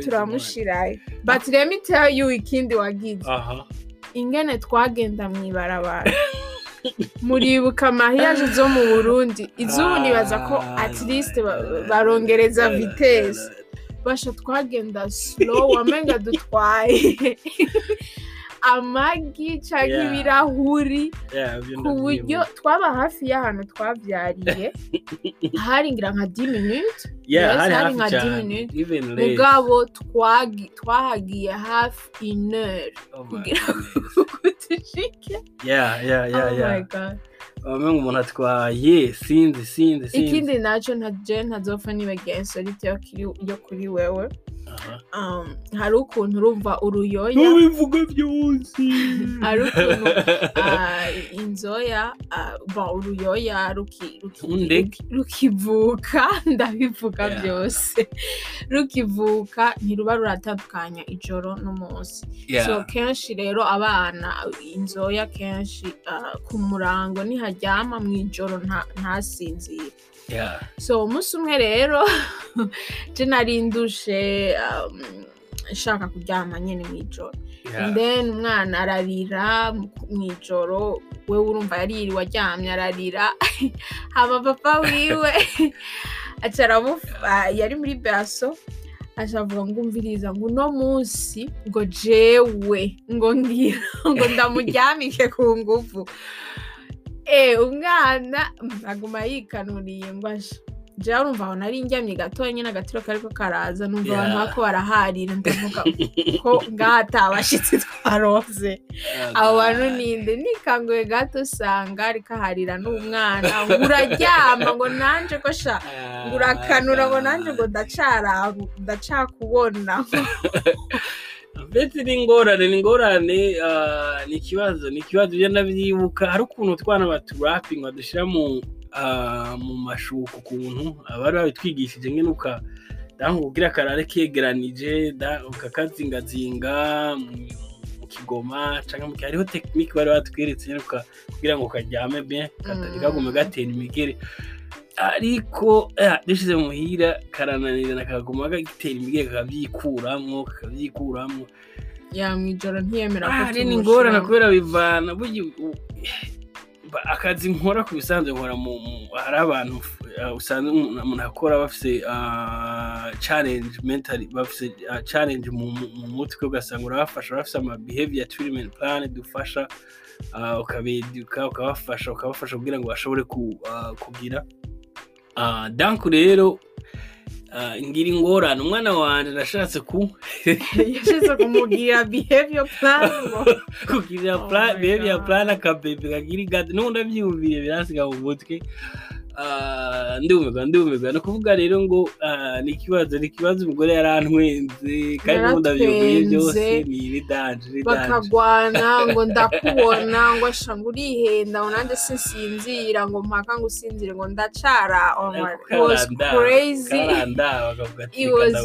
Turamushirayo. 0.03 0.99
But 1.23 1.47
let 1.47 1.67
me 1.67 1.79
tell 1.79 2.09
you 2.09 2.27
ikindi 2.31 2.75
wagize. 2.75 3.23
Aha 3.29 3.65
ingene 4.13 4.57
twagenda 4.57 5.29
mw'ibarabara 5.29 6.11
muribuka 7.21 7.87
amahiyaje 7.87 8.45
zo 8.55 8.67
mu 8.69 8.81
burundi. 8.95 9.49
Izubu 9.57 9.99
nibaza 9.99 10.37
ko 10.47 10.55
at 10.77 10.95
least 11.07 11.35
ba- 11.41 11.61
barongereza 11.89 12.69
vitesse. 12.69 13.51
basha 14.05 14.31
twagenda 14.31 15.09
slow 15.09 15.69
wamenga 15.75 16.17
dutwaye. 16.17 17.17
amagi 18.61 19.59
canke 19.59 19.89
Yeah. 19.89 20.05
ibirahuri 20.13 21.11
Yeah, 21.33 21.59
ku 21.83 21.91
buryo 22.01 22.45
twaba 22.55 22.93
hafi 22.93 23.29
y'ahantu 23.31 23.63
twavyariye 23.73 24.73
hari 25.65 25.91
ngira 25.91 26.11
nka 26.11 26.25
10 26.25 26.51
minutes. 26.51 27.01
Yeah, 27.27 27.53
Yes, 27.53 27.57
hari 27.61 27.73
hari 27.73 27.93
nka 27.95 28.07
cyane 28.09 28.67
10 28.73 29.01
minutes. 29.01 29.19
mugabo 29.21 29.85
twahagiye 30.75 31.51
hafi 31.51 32.31
une 32.31 32.53
heure 32.57 32.93
Oh 33.13 33.23
my 33.23 33.29
kugira 33.29 33.61
ngo 33.69 34.49
dushike 34.69 35.37
yeah 35.63 36.01
yeah 36.05 36.23
yeah 36.29 36.45
oh 36.45 36.53
yeah. 36.57 36.71
My 36.73 36.81
god. 36.89 37.17
Bamwe 37.63 37.89
umuntu 37.91 38.19
atwaye 38.19 39.13
sinzi 39.13 39.65
sinzi 39.65 40.09
sinzi 40.09 40.25
ikindi 40.25 40.59
na 40.59 40.79
cyo 40.79 40.95
nta 40.95 41.11
je 41.11 41.43
ntazopfa 41.43 41.93
nibagiye 41.93 42.37
insolite 42.37 42.87
yo 43.47 43.55
kuri 43.67 43.87
wewe. 43.87 44.29
Hari 45.79 45.95
ukuntu 45.95 46.37
urumva 46.37 46.79
uruyoya. 46.81 47.35
Ntubivuge 47.35 48.01
byose 48.13 48.83
hari 49.45 49.61
ukuntu 49.67 50.05
ah, 50.55 51.07
inzoya 51.41 52.13
bon, 52.75 52.89
uruyoya 52.99 53.73
rukivuka. 55.11 56.27
Ndabivuga 56.53 57.29
byose. 57.41 58.07
Rukivuka 58.69 59.73
ntiruba 59.81 60.15
ruratandukanya 60.15 61.03
ijoro 61.09 61.55
n'umunsi. 61.63 62.25
So 62.65 62.83
kenshi 62.83 63.33
rero 63.33 63.61
abana 63.63 64.45
inzoya 64.75 65.25
kenshi 65.27 65.85
ah, 66.07 66.37
ku 66.47 66.57
murango 66.57 67.23
niharyama 67.23 67.99
mu 67.99 68.11
ijoro 68.23 68.57
nta- 68.57 68.87
ntasinzire. 68.99 69.91
So 70.77 71.03
umunsi 71.05 71.37
umwe 71.37 71.57
rero 71.57 72.01
nari 73.29 73.61
ndushe 73.61 74.55
um, 74.57 75.25
nshaka 75.71 76.07
kuryama 76.07 76.59
nyine 76.59 76.83
mu 76.89 76.95
ijoro. 76.95 77.33
Then 77.93 78.29
umwana 78.29 78.79
ararira 78.79 79.73
mu 80.09 80.23
ijoro 80.31 81.01
wewe 81.27 81.45
urumva 81.49 81.77
yaririwe 81.77 82.21
aryamye 82.21 82.71
ararira. 82.71 83.25
Hama 84.15 84.39
papa 84.39 84.79
wiwe. 84.79 85.31
Aramufa 86.63 87.49
yari 87.53 87.75
muri 87.75 87.95
baso 87.95 88.57
aca 89.15 89.39
avuga 89.43 89.65
ngo 89.67 89.81
umviriza 89.81 90.31
ngo 90.31 90.45
uno 90.47 90.71
munsi 90.71 91.51
ngo 91.67 91.85
jewe 91.85 92.95
ngo 93.11 93.35
ngira 93.35 93.83
ngo 94.07 94.25
ndamuryamike 94.27 95.27
ku 95.27 95.57
nguvu. 95.57 96.07
Umwana 97.65 98.39
aguma 98.87 99.23
yikanuriye 99.25 100.13
ngo 100.13 100.27
aje 100.27 100.55
jewe 100.99 101.19
urumva 101.19 101.43
aho 101.45 101.55
nari 101.55 101.81
njyamye 101.81 102.15
gatoya 102.15 102.51
nyine 102.51 102.69
agatiro 102.69 103.01
kariko 103.01 103.29
karaza 103.29 103.87
numva 103.87 104.13
abantu 104.13 104.35
bako 104.37 104.61
baraharira 104.61 105.35
ndavuga 105.35 105.81
ko 106.43 106.63
ngaha 106.73 106.97
atabashitsi 106.97 107.77
twaronse 107.83 108.81
abo 109.33 109.57
bantu 109.57 109.85
ninde? 109.95 110.35
Nikanguye 110.35 111.05
gato 111.05 111.39
usanga 111.39 112.05
ariko 112.11 112.33
aharira 112.33 112.75
n'umwana. 112.77 113.63
Ngo 113.65 113.75
uraryama 113.85 114.69
ngo 114.75 114.87
nanje 114.89 115.37
ko 115.39 115.51
sha 115.55 115.79
ngo 116.27 116.35
urakanura 116.35 117.07
ngo 117.07 117.21
nanje 117.21 117.49
ngo 117.53 117.67
ndacara 117.67 118.53
ndacakubona 118.83 120.03
mbese 121.69 122.03
ni 122.03 122.13
ingorane 122.23 122.67
ni 122.67 122.79
ingorane 122.79 123.55
ah, 123.63 124.25
ni 124.27 124.35
ikibazo 124.35 124.89
ni 124.89 124.99
ikibazo 124.99 125.31
ugenda 125.35 125.61
ndabyibuka 125.63 126.27
hari 126.31 126.43
ukuntu 126.43 126.71
utwana 126.73 127.07
baturapinga 127.07 127.83
badushyira 127.87 128.25
mu 128.25 128.61
ah, 128.91 129.57
mu 129.57 129.73
mashuka 129.77 130.37
ukuntu 130.37 130.95
abari 131.05 131.35
babitwigishije 131.37 132.11
nyine 132.11 132.29
uka 132.29 132.61
ubwira 133.41 133.67
akarare 133.67 134.03
kegeranije 134.03 135.13
ukakazingazinga 135.49 136.73
mu- 137.15 137.51
mu 137.99 138.05
kigoma 138.07 138.81
cyangwa 138.87 139.07
mu 139.09 139.15
hariho 139.21 139.43
tekinike 139.43 139.93
bari 139.93 140.09
batweretse 140.09 140.71
kugira 141.35 141.57
ngo 141.57 141.67
karyame 141.67 142.21
katari 142.63 142.95
Mm. 142.95 143.01
kagume 143.01 143.31
gatera 143.31 143.71
imigere 143.71 144.17
ariko 144.99 145.91
eh, 145.97 146.17
dushyize 146.27 146.55
muhira 146.55 147.19
karananirana 147.31 148.05
kaguma 148.05 148.49
gitera 148.49 148.93
imigere 148.99 149.25
kakabyikuramwo 149.29 150.43
kakabyikuramwo. 150.43 151.45
Ya 152.11 152.35
mu 152.37 152.47
ijoro 152.51 152.81
ntiyemera 152.81 153.27
ko 153.27 153.33
hari 153.33 153.63
n'ingorane 153.65 154.19
kubera 154.21 154.49
bivana 154.49 155.13
akazi 157.05 157.49
nkora 157.53 157.83
ku 157.85 157.95
bisanzwe 157.95 158.33
nkora 158.33 158.55
hari 159.25 159.37
abantu 159.37 159.77
uh, 159.77 160.35
usanga 160.35 160.71
umuntu 160.73 161.21
akora 161.23 161.57
bafise 161.61 162.01
uh, 162.13 163.13
challenge 163.21 163.77
mentally 163.83 164.25
bafise 164.33 164.73
uh, 164.89 164.97
challenge 165.05 165.49
mu 165.53 165.65
mu- 165.71 165.91
mu 165.99 166.07
mutwe 166.17 166.47
ugasanga 166.49 166.85
urabafasha 166.85 167.35
bafise 167.35 167.57
ama 167.57 167.77
behavior 167.77 168.25
treatment 168.27 168.73
plan 168.77 169.05
dufasha 169.13 169.67
ukabeduka 170.61 171.47
ukabafasha 171.47 172.11
ukabafasha 172.11 172.57
kugira 172.57 172.79
ngo 172.79 172.87
bashobore 172.89 173.23
ku, 173.23 173.53
kugira 173.99 174.43
danku 175.71 176.09
rero 176.09 176.59
uh, 177.53 177.75
ngira 177.81 178.09
ingorane. 178.09 178.61
Umwana 178.61 178.93
wanje 178.93 179.31
nashatse 179.31 179.79
ku 179.79 180.09
yashize 180.93 181.35
kumugira 181.39 182.03
behavior 182.03 182.67
plan. 182.79 183.09
Kugira 183.89 184.35
Oh 184.35 184.49
behavior 184.81 185.23
plan 185.25 185.49
akabebe 185.49 186.09
kagira 186.09 186.43
gato 186.43 186.73
n'ubu 186.73 186.89
ndabyiyumviye 186.89 187.61
birasiga 187.61 188.05
mu 188.05 188.15
mutwe. 188.19 188.59
Ah, 188.59 189.08
ndumirwa 190.21 190.65
ndumirwa 190.65 191.11
ni 191.11 191.17
ukuvuga 191.17 191.55
rero 191.55 191.81
ngo 191.81 192.09
ah, 192.21 192.61
ni 192.61 192.71
ikibazo 192.71 193.19
ni 193.19 193.27
ikibazo 193.27 193.65
umugore 193.65 193.93
yarantwenze 193.93 195.17
kandi 195.23 195.41
n'ubu 195.43 195.59
ndabyumviye 195.59 196.21
byose 196.27 196.83
ni 196.87 196.99
ni 197.13 197.21
danje 197.21 197.69
ni 197.69 197.83
danje 197.83 197.83
bakagwana 197.83 199.07
ngo 199.07 199.25
ndakubona 199.25 200.35
ngo 200.35 200.45
asha 200.45 200.77
ngo 200.77 200.87
urihenda 200.89 201.57
ngo 201.61 201.69
nanjye 201.71 201.95
sinsinzira 201.95 203.07
ngo 203.07 203.17
mpaka 203.23 203.57
ngo 203.57 203.65
usinzire 203.65 204.13
ngo 204.13 204.27
ndacara. 204.27 205.15
Oh 205.19 205.31
was 205.87 206.05
Karanda, 206.07 206.29
crazy. 206.31 207.01
It 208.13 208.29
was 208.33 208.55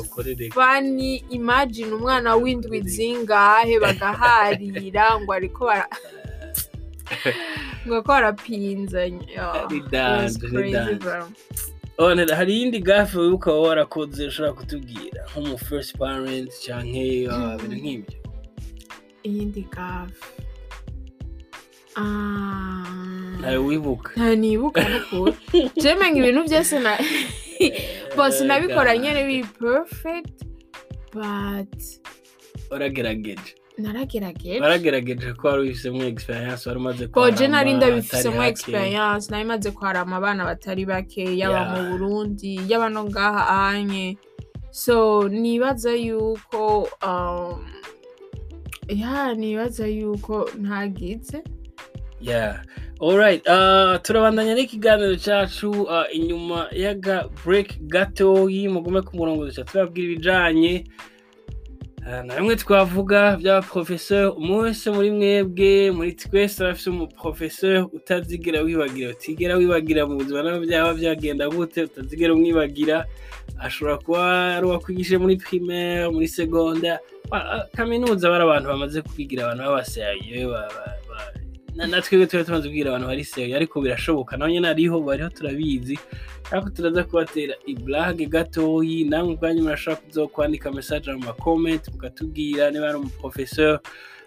funny. 0.55 1.25
Imagine 1.31 1.93
umwana 1.93 2.35
w'indwi 2.37 2.81
zingahe 2.83 3.79
bagaharira 3.81 5.21
ngo 5.21 5.33
ariko 5.33 5.65
bara 5.67 5.87
ngo 7.87 8.03
ko 8.03 8.09
barapinzanye 8.09 9.27
Oh, 11.99 12.15
ni 12.15 12.25
ni 12.27 12.33
hari 12.33 12.53
iyindi 12.59 12.79
gafe 12.83 13.19
wibuka 13.19 13.53
waba 13.53 13.69
warakoze 13.69 14.27
ushobora 14.27 14.53
kutubwira? 14.53 15.21
Nko 15.31 15.41
mu 15.41 15.59
first 15.59 15.95
parent 15.99 16.51
ah, 16.71 17.55
ibintu 17.55 17.77
nk'ibyo. 17.79 18.19
Iyindi 19.23 19.63
gafu 19.71 20.45
ntawe 23.39 23.57
wibuka 23.67 24.11
nta 24.19 24.29
nibuka 24.35 24.81
n'ukuri 24.91 25.35
jemenga 25.83 26.17
ibintu 26.19 26.41
byose 26.49 26.75
na 26.85 26.93
bose 28.17 28.41
nabikora 28.45 28.99
nyine 28.99 29.21
biri 29.29 29.47
perfect 29.63 30.37
but 31.15 31.75
waragerageje 32.71 33.55
naragerageje 33.79 34.61
waragerageje 34.61 35.33
ko 35.33 35.49
wari 35.49 35.63
ubifisemo 35.63 36.05
experience 36.05 36.69
wari 36.69 36.79
umaze 36.81 37.07
koje 37.07 37.49
nari 37.49 37.75
ndabifisemo 37.75 38.45
experience 38.45 39.31
nari 39.31 39.45
maze 39.45 39.71
kwarama 39.71 40.17
abana 40.17 40.45
batari 40.45 40.85
bake 40.85 41.39
yaba 41.39 41.63
mu 41.73 41.81
burundi 41.91 42.61
yaba 42.69 42.89
no 42.89 43.05
ngaha 43.05 43.43
anye 43.69 44.19
so 44.71 45.29
nibaza 45.29 45.93
yuko 45.93 46.89
um, 47.07 47.67
ya 48.89 49.35
nibaza 49.35 49.87
yuko 49.87 50.51
ntagize 50.61 51.43
yeah. 52.21 52.63
Alright 53.03 53.43
uh, 53.49 53.99
turabandanya 54.03 54.55
n'ikiganiro 54.55 55.17
cyacu 55.17 55.71
uh, 55.71 56.07
inyuma 56.15 56.69
y'aga 56.73 57.29
break 57.45 57.83
gatoyi 57.83 58.69
mugume 58.69 59.03
ku 59.03 59.17
murongo 59.17 59.45
duca 59.51 59.91
ibijanye. 59.95 60.87
Na 62.05 62.37
bimwe 62.37 62.55
twavuga 62.57 63.19
by'abaprofeseur 63.41 64.27
umwe 64.41 64.57
wese 64.65 64.87
muri 64.97 65.11
mwebwe 65.17 65.71
muri 65.97 66.13
twese 66.23 66.57
arafise 66.61 66.89
umuprofeseur 66.91 67.81
utazigera 67.99 68.59
wibagira. 68.67 69.09
Utigera 69.17 69.57
wibagira 69.57 70.01
mu 70.09 70.15
buzima 70.21 70.43
nawe 70.43 70.59
byaba 70.67 70.91
byagenda 71.01 71.45
gute 71.49 71.81
utazigera 71.89 72.35
umwibagira. 72.35 72.97
Ashobora 73.67 73.97
kuba 74.05 74.23
ari 74.57 74.65
uwakwigishije 74.67 75.19
muri 75.25 75.35
primaire 75.45 76.09
muri 76.15 76.29
ah, 77.33 77.65
kaminuza 77.77 78.29
bari 78.33 78.43
abantu 78.45 78.67
bamaze 78.69 78.99
kwigira 79.09 79.41
abantu 79.43 79.63
b'abaseriye 79.65 80.45
ba- 81.77 81.87
ba- 81.87 81.87
ba- 81.87 81.87
na 81.87 81.87
na 81.87 82.03
twebwe 82.03 82.27
tuba 82.27 82.61
kubwira 82.61 82.91
abantu 82.91 83.07
bari 83.07 83.25
seriye 83.25 83.57
ariko 83.57 83.81
birashoboka. 83.81 84.37
Naho 84.37 84.51
nyine 84.51 84.69
ariho 84.69 85.01
bariho 85.01 85.29
turabizi. 85.31 85.99
Ariko 86.53 86.71
turaza 86.71 87.05
kubatera 87.05 87.55
iblage 87.67 88.27
gatoyi 88.27 89.05
namwe 89.09 89.35
ubwanyu 89.35 89.63
murashobora 89.63 90.01
kuzokwandika 90.07 90.73
message 90.73 91.13
mu 91.13 91.19
makomenti 91.33 91.91
mukatubwira 91.91 92.71
niba 92.71 92.89
ari 92.89 92.99
umuprofeseur 92.99 93.81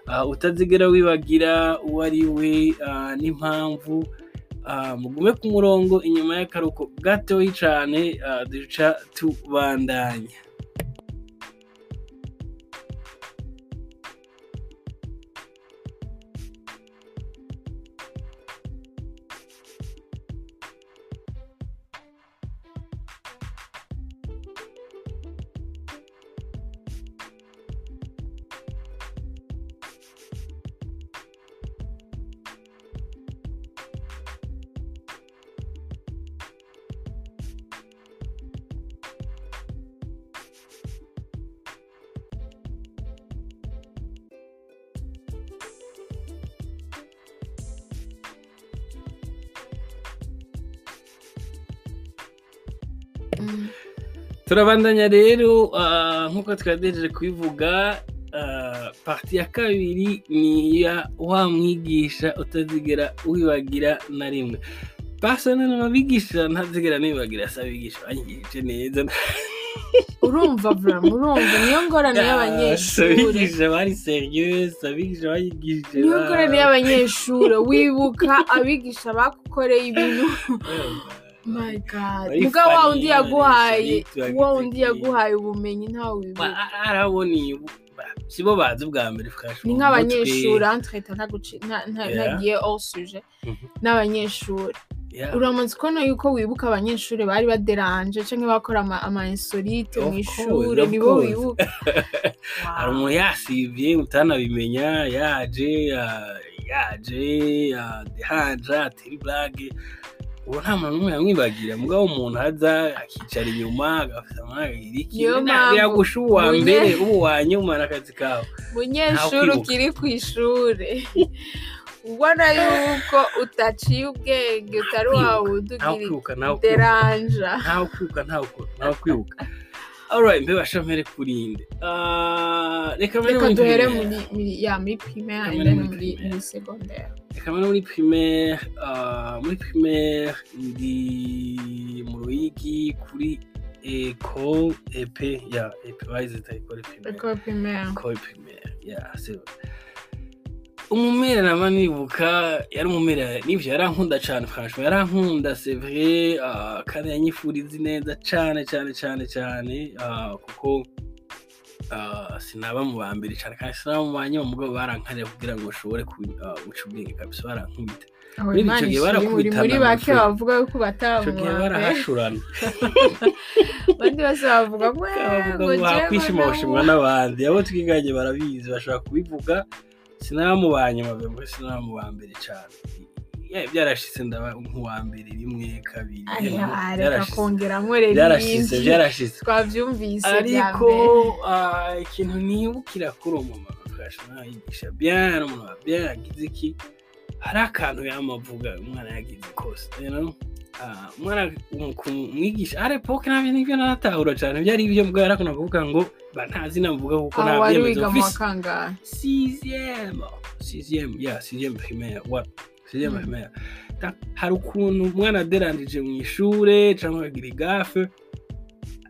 uh, 0.08 0.30
utazigera 0.30 0.88
wibagira 0.88 1.80
uwo 1.82 2.02
ari 2.04 2.26
we 2.26 2.74
uh, 2.82 3.14
n'impamvu 3.16 4.04
uh, 4.66 4.94
mugume 5.00 5.32
ku 5.38 5.48
murongo 5.48 6.02
inyuma 6.04 6.38
y'akaruko 6.42 6.90
gatoyi 7.02 7.52
cyane 7.54 8.20
duca 8.50 8.96
tubandanya. 9.16 10.36
Turabandanya 54.48 55.08
rero 55.12 55.76
ah, 55.76 56.32
nk'uko 56.32 56.56
twagejeje 56.56 57.10
kubivuga 57.12 58.00
ah, 58.32 58.90
parti 59.04 59.38
ya 59.38 59.46
kabiri 59.46 60.24
ni 60.30 60.80
iya 60.80 61.12
wa 61.20 61.50
mwigisha 61.50 62.36
utazigera 62.40 63.12
wibagira 63.26 64.00
na 64.10 64.30
rimwe. 64.30 64.58
Pasana 65.22 65.86
abigisha 65.86 66.48
ntazigera 66.48 67.00
nibagira 67.00 67.50
si 67.50 67.60
abigisha 67.60 68.00
banyigishije 68.08 68.62
neza. 68.62 69.02
Urumva 70.22 70.72
vura 70.74 71.00
urumva. 71.02 71.56
Niyo 71.66 71.82
ngorane 71.90 72.22
y'abanyeshuri 72.30 73.22
abigisha 73.24 73.66
bari 73.70 73.94
serieux 73.96 74.78
abigisha 74.84 75.28
banyigishije 75.34 75.98
niyo 76.02 76.18
ngorane 76.24 76.56
y'abanyeshuri 76.58 77.56
wibuka 77.68 78.34
abigisha 78.56 79.10
bagukoreye 79.18 79.84
ibintu. 79.92 80.26
my 81.48 81.78
god. 81.92 82.28
muga 82.44 82.66
wa 82.68 82.88
wundi 82.88 83.08
yaguhaye 83.08 84.06
wa 84.36 84.54
wundi 84.54 84.76
sweet, 84.78 84.86
yaguhaye 84.88 85.34
ubumenyi 85.36 85.88
ntawe 85.88 86.14
wibuka 86.20 86.58
arabona 86.86 87.36
sibo 88.28 88.56
bazi 88.56 88.86
ubwa 88.86 89.12
mbere 89.12 89.30
flash 89.30 89.64
ni 89.66 89.74
nk'abanyeshuri 89.74 90.66
Yeah. 92.10 92.16
ntagiye 92.16 92.56
all 92.58 92.80
sujet 92.80 93.24
Mhm. 93.44 93.66
n'abanyeshuri. 93.82 94.74
Uramaze 95.36 95.76
kubona 95.76 96.04
yuko 96.06 96.32
wibuka 96.34 96.68
abanyeshuri 96.68 97.26
bari 97.26 97.48
baderanje 97.48 98.22
cyangwa 98.28 98.48
bakora 98.60 98.80
ama- 98.86 99.02
insolite 99.28 99.98
mu 100.04 100.14
ishuri 100.20 100.86
nibo 100.88 101.16
wibuka 101.16 101.66
hari 102.78 102.90
umuntu 102.92 103.14
yasivye 103.18 103.96
utanabimenya 103.98 104.90
yaje 105.18 105.72
ya- 105.96 106.38
yaje 106.70 107.70
yadehanja 107.74 108.86
atera 108.86 109.14
iblage 109.16 109.68
ubu 110.48 110.60
nta 110.62 110.74
muntu 110.80 110.94
n'umwe 110.96 111.12
yamwibagira. 111.16 111.74
Mugabo 111.82 112.04
umuntu 112.10 112.38
aza 112.48 112.74
akicara 113.02 113.48
inyuma 113.52 113.88
agafata 114.02 114.42
mpamvu 114.48 115.76
yagusha 115.78 116.20
uwa 116.20 116.44
mbere 116.62 116.96
ubu 117.04 117.16
wa 117.26 117.34
nyuma 117.50 117.72
n'akazi 117.80 118.14
kawe. 118.20 118.46
Munyeshuri 118.74 119.50
ukiri 119.58 119.88
ku 119.98 120.04
ishuri. 120.18 120.90
Ubona 122.10 122.46
yuko 122.60 123.20
utaciye 123.44 124.08
ubwenge 124.08 124.78
utari 124.80 125.08
kwibuka, 125.10 125.32
wawundi 125.32 125.74
ntawe 125.76 125.96
ugira 125.96 126.08
kwibuka 126.08 126.32
ntawe 126.36 126.56
kwibuka 126.58 126.78
deranja 126.78 127.52
ntawe 127.64 127.86
kwibuka 127.92 128.22
ntawe 128.24 128.46
kwibuka. 129.02 129.38
Alright 130.10 130.44
mbe 130.44 130.54
bashamere 130.56 131.04
kurinde. 131.04 131.68
Ah, 131.82 132.96
reka 133.00 133.22
duhere 133.22 133.88
muri 134.32 134.64
ya 134.64 134.80
muri 134.80 134.98
primaire 134.98 135.52
and 135.52 135.66
then 135.66 135.80
muri 135.88 136.18
secondaire. 136.40 137.12
Reka 137.36 137.52
mbere 137.52 137.66
muri 137.68 137.82
primaire 137.82 138.60
ah, 138.82 139.40
muri 139.44 139.56
primaire 139.56 140.34
ndi 140.58 142.04
mu 142.10 142.18
ruyigi 142.24 142.96
kuri 143.06 143.40
eko 143.84 144.74
epe 144.94 145.42
ya 145.52 145.72
epe 145.88 146.06
bayizita 146.12 146.56
ekole 146.56 146.82
primaire? 146.82 147.16
École 147.16 147.36
primaire. 148.26 148.70
Ya 148.82 149.12
c'est 149.16 149.40
umumera 150.90 151.42
naba 151.42 151.70
nibuka 151.70 152.30
yari 152.76 152.88
umumera 152.88 153.26
n'ivyo 153.46 153.68
yarankunda 153.74 154.20
cane 154.26 154.48
franchement 154.48 154.86
yarankunda 154.88 155.52
c'est 155.62 155.76
vrai 155.76 156.40
ah, 156.40 156.82
kandi 156.90 157.10
yanyifuriza 157.10 157.78
neza 157.80 158.12
cane 158.30 158.64
cane 158.72 158.92
cane 159.00 159.26
cane 159.34 159.80
ah, 160.00 160.32
kuko 160.46 160.84
ah, 161.92 162.40
sinaba 162.40 162.84
mu 162.88 162.96
ba 163.00 163.12
mbere 163.16 163.36
cane 163.36 163.56
kandi 163.60 163.74
sinaba 163.76 164.04
mu 164.06 164.12
banyuma 164.18 164.46
mugabo 164.52 164.72
barankarira 164.80 165.28
kugira 165.28 165.54
ngo 165.56 165.68
ah, 166.44 166.56
guca 166.66 166.82
ubwenge 166.88 167.14
kabisa 167.20 167.48
barankubita. 167.48 168.08
Muri 168.38 168.62
ico 168.62 168.86
gihe 168.86 169.02
barakubitana 169.02 169.62
muri 169.64 169.74
mu 169.76 169.84
bake 169.84 170.12
bavuga 170.14 170.54
gihe 170.62 170.78
batamuhawe 170.86 171.60
barahashurana. 171.64 172.40
Abandi 173.98 174.20
bose 174.24 174.44
bavuga 174.46 174.88
ngo 174.94 175.04
bavuga 175.04 175.54
ngo 175.58 175.74
ngo 175.76 175.86
hakwishima 175.86 176.42
jewe 176.42 176.52
gushimwa 176.52 176.82
n'abandi. 176.88 177.40
Abo 177.44 177.60
twiganye 177.68 178.12
barabizi 178.14 178.68
bashobora 178.72 179.04
kubivuga 179.04 179.56
sinaba 180.24 180.56
mu 180.62 180.68
ba 180.74 180.94
nyuma 180.94 181.14
mbere 181.16 181.48
sinaba 181.48 181.82
mu 181.82 181.92
ba 181.98 182.06
mbere 182.12 182.34
cane 182.46 182.76
Yeah, 183.50 183.64
byarashitse 183.72 184.24
ndaba 184.28 184.50
nk'uwa 184.60 185.04
mbere 185.08 185.30
rimwe 185.40 185.80
kabiri 185.92 186.26
Aya, 186.28 186.52
reka 186.52 186.96
byarashitse 187.00 187.36
kongeramo 187.36 187.96
rero 187.96 188.14
byarashitse 188.14 188.76
ibindi. 188.76 188.86
byarashitse 188.90 189.40
twavyumvise 189.40 190.28
bya 190.28 190.68
ariko 190.68 190.88
ikintu 192.04 192.36
nibukira 192.48 193.08
kuri 193.20 193.36
uwo 193.40 193.44
mama 193.50 193.70
bafasha 193.80 194.22
yigisha 194.50 194.92
bien 194.92 195.40
umuntu 195.48 195.80
yagize 195.88 196.44
iki? 196.52 196.70
Hari 197.40 197.60
akantu 197.60 198.02
yamavuga 198.06 198.70
umwana 198.84 199.10
yagize 199.16 199.48
kose 199.56 199.88
Ah, 200.80 201.10
um- 201.74 201.94
kumwigisha 201.94 202.78
ari 202.82 202.96
epoke 202.96 203.30
na 203.30 203.42
byo 203.42 203.52
ni 203.52 203.66
byo 203.66 203.76
naratahura 203.78 204.36
cyane 204.36 204.62
byari 204.62 204.84
ibyo 204.86 205.04
mbwa 205.10 205.22
yarakunda 205.22 205.54
kuvuga 205.58 205.82
ngo 205.86 206.06
ba 206.36 206.46
ntazi 206.46 206.80
navuga 206.82 207.18
kuko 207.18 207.42
nta 207.44 207.54
byemezo 207.70 208.02
wa 208.04 208.10
mfise 208.12 208.38
kangahe 208.38 208.94
sixième 209.04 210.22
sixième 210.62 211.14
yeah 211.20 211.42
sixième 211.42 211.74
primaire. 211.76 212.22
Ouais 212.30 212.44
sixième 212.86 213.14
Mm. 213.14 213.20
primaire. 213.22 213.50
Ta- 214.00 214.14
hari 214.36 214.54
ukuntu 214.54 215.04
umwana 215.10 215.40
aderandije 215.40 216.02
mu 216.02 216.22
ishure 216.22 216.94
cyangwa 216.96 217.22
akagira 217.26 217.48
igafe 217.48 218.04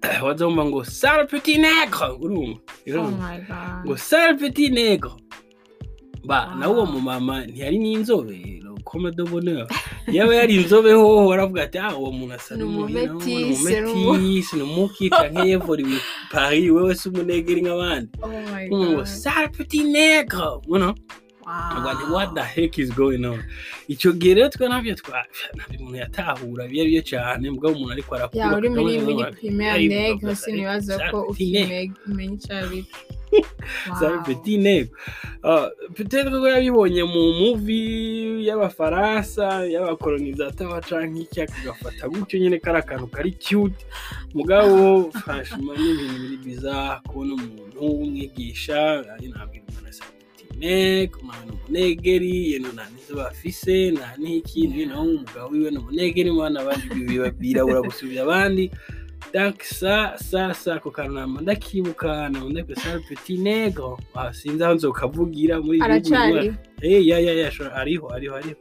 waza 0.23 0.45
wumva 0.47 0.65
ngo 0.65 0.83
sale 0.83 1.25
petit 1.27 1.57
nègre. 1.59 2.15
Urumva 2.21 3.83
ngo 3.85 3.97
sale 3.97 4.37
petit 4.39 4.69
nègre. 4.71 5.11
Ba 6.23 6.55
nawe 6.59 6.73
uwo 6.75 6.85
mumama 6.85 7.45
ntiyari 7.45 7.77
n'inzobe 7.79 8.35
comme 8.89 9.11
de 9.11 9.23
bonheur 9.23 9.67
yaba 10.07 10.35
yari 10.35 10.55
inzobe 10.55 10.91
hoho 10.93 11.27
waravuga 11.27 11.63
ati 11.63 11.77
ah 11.77 11.95
uwo 11.97 12.11
muntu 12.11 12.33
asa 12.33 12.55
Ni 12.55 12.63
n'umu- 12.63 12.89
you 12.89 13.07
know, 13.07 13.19
ni 13.21 13.33
umumetisse, 13.33 13.81
ni 13.81 13.91
umu- 13.91 14.09
umumetisse 14.09 14.55
ni 14.57 14.63
umuki 14.63 15.09
canke 15.09 15.49
yevuriwe 15.49 15.97
paris 16.31 16.71
wewe 16.71 16.95
si 16.95 17.09
umunegeri 17.09 17.61
nk'abandi. 17.61 18.09
Ngo 18.71 18.95
god. 18.95 19.05
sale 19.05 19.47
petit 19.47 19.83
wow. 21.47 22.11
What 22.11 22.35
the 22.35 22.43
heck 22.43 22.77
is 22.79 22.91
going 22.91 23.25
on? 23.25 23.43
Icyo 23.87 24.11
gihe 24.19 24.33
rero 24.35 24.49
twe 24.49 24.67
ntabyo 24.67 24.95
umuntu 25.79 25.97
yatahura 25.97 26.65
ibyo 26.65 26.81
ari 26.81 26.91
byo 26.91 27.03
cyane 27.11 27.43
mbwa 27.51 27.71
umuntu 27.71 27.93
ariko 27.93 28.11
arakura 28.15 28.43
ya 28.43 28.57
uri 28.57 28.69
muri 28.69 28.99
muri 28.99 29.23
primaire 29.37 30.13
hose 30.21 30.51
nibaza 30.51 30.93
ko 31.11 31.17
ukimenya 31.31 31.79
icyo 32.35 32.53
ari 32.61 32.79
Wow. 33.87 34.23
petit 34.23 34.87
Ah, 35.43 35.67
peut-être 35.95 36.31
ko 36.31 36.47
yabibonye 36.47 37.03
mu 37.03 37.23
movie 37.39 38.43
y'abafaransa 38.47 39.67
y'abakolonisateurs 39.67 40.83
canke 40.87 41.19
iki 41.27 41.39
akagafata 41.43 42.07
gutyo 42.07 42.39
nyene 42.39 42.57
kari 42.63 42.79
akantu 42.79 43.07
kari 43.07 43.31
cute. 43.35 43.83
Mugabo 44.35 44.75
franchement 45.23 45.77
ni 45.79 45.87
ibintu 45.91 46.15
biri 46.23 46.37
bizarre 46.45 46.99
kubona 47.07 47.31
umuntu 47.39 47.77
w'umwigisha 47.79 48.79
ari 49.13 49.27
nabwira 49.31 49.63
umwana 49.69 49.91
nègre 50.59 51.19
umwana 51.21 51.51
umunegeri 51.53 52.51
yeno 52.51 52.69
nta 52.73 52.85
nizo 52.93 53.13
bafise 53.15 53.91
nta 53.91 54.07
n'ikindi 54.21 54.85
naho 54.85 55.03
umugabo 55.03 55.47
wiwe 55.53 55.71
ni 55.71 55.77
umunegeri 55.77 56.31
mwana 56.31 56.59
abandi 56.61 56.85
biba- 57.07 57.31
birabura 57.41 57.81
gusubira 57.81 58.21
abandi. 58.23 58.71
Donc 59.33 59.59
ça 59.63 60.15
ça 60.29 60.53
ça 60.53 60.75
ako 60.75 60.91
kantu 60.91 61.13
nama 61.13 61.41
ndakibuka 61.41 62.29
nama 62.29 62.49
ndakwe 62.49 62.75
sale 62.75 63.01
petit 63.09 63.39
nègre 63.39 63.97
ah, 64.15 64.33
sinzi 64.33 64.63
aho 64.63 64.73
nzokavugira 64.75 65.59
muri 65.61 65.81
aracari. 65.81 66.53
Eh, 66.81 67.07
ya 67.07 67.19
ya 67.19 67.33
ya 67.33 67.49
ariho 67.75 68.07
ariho 68.15 68.35
ariho. 68.35 68.55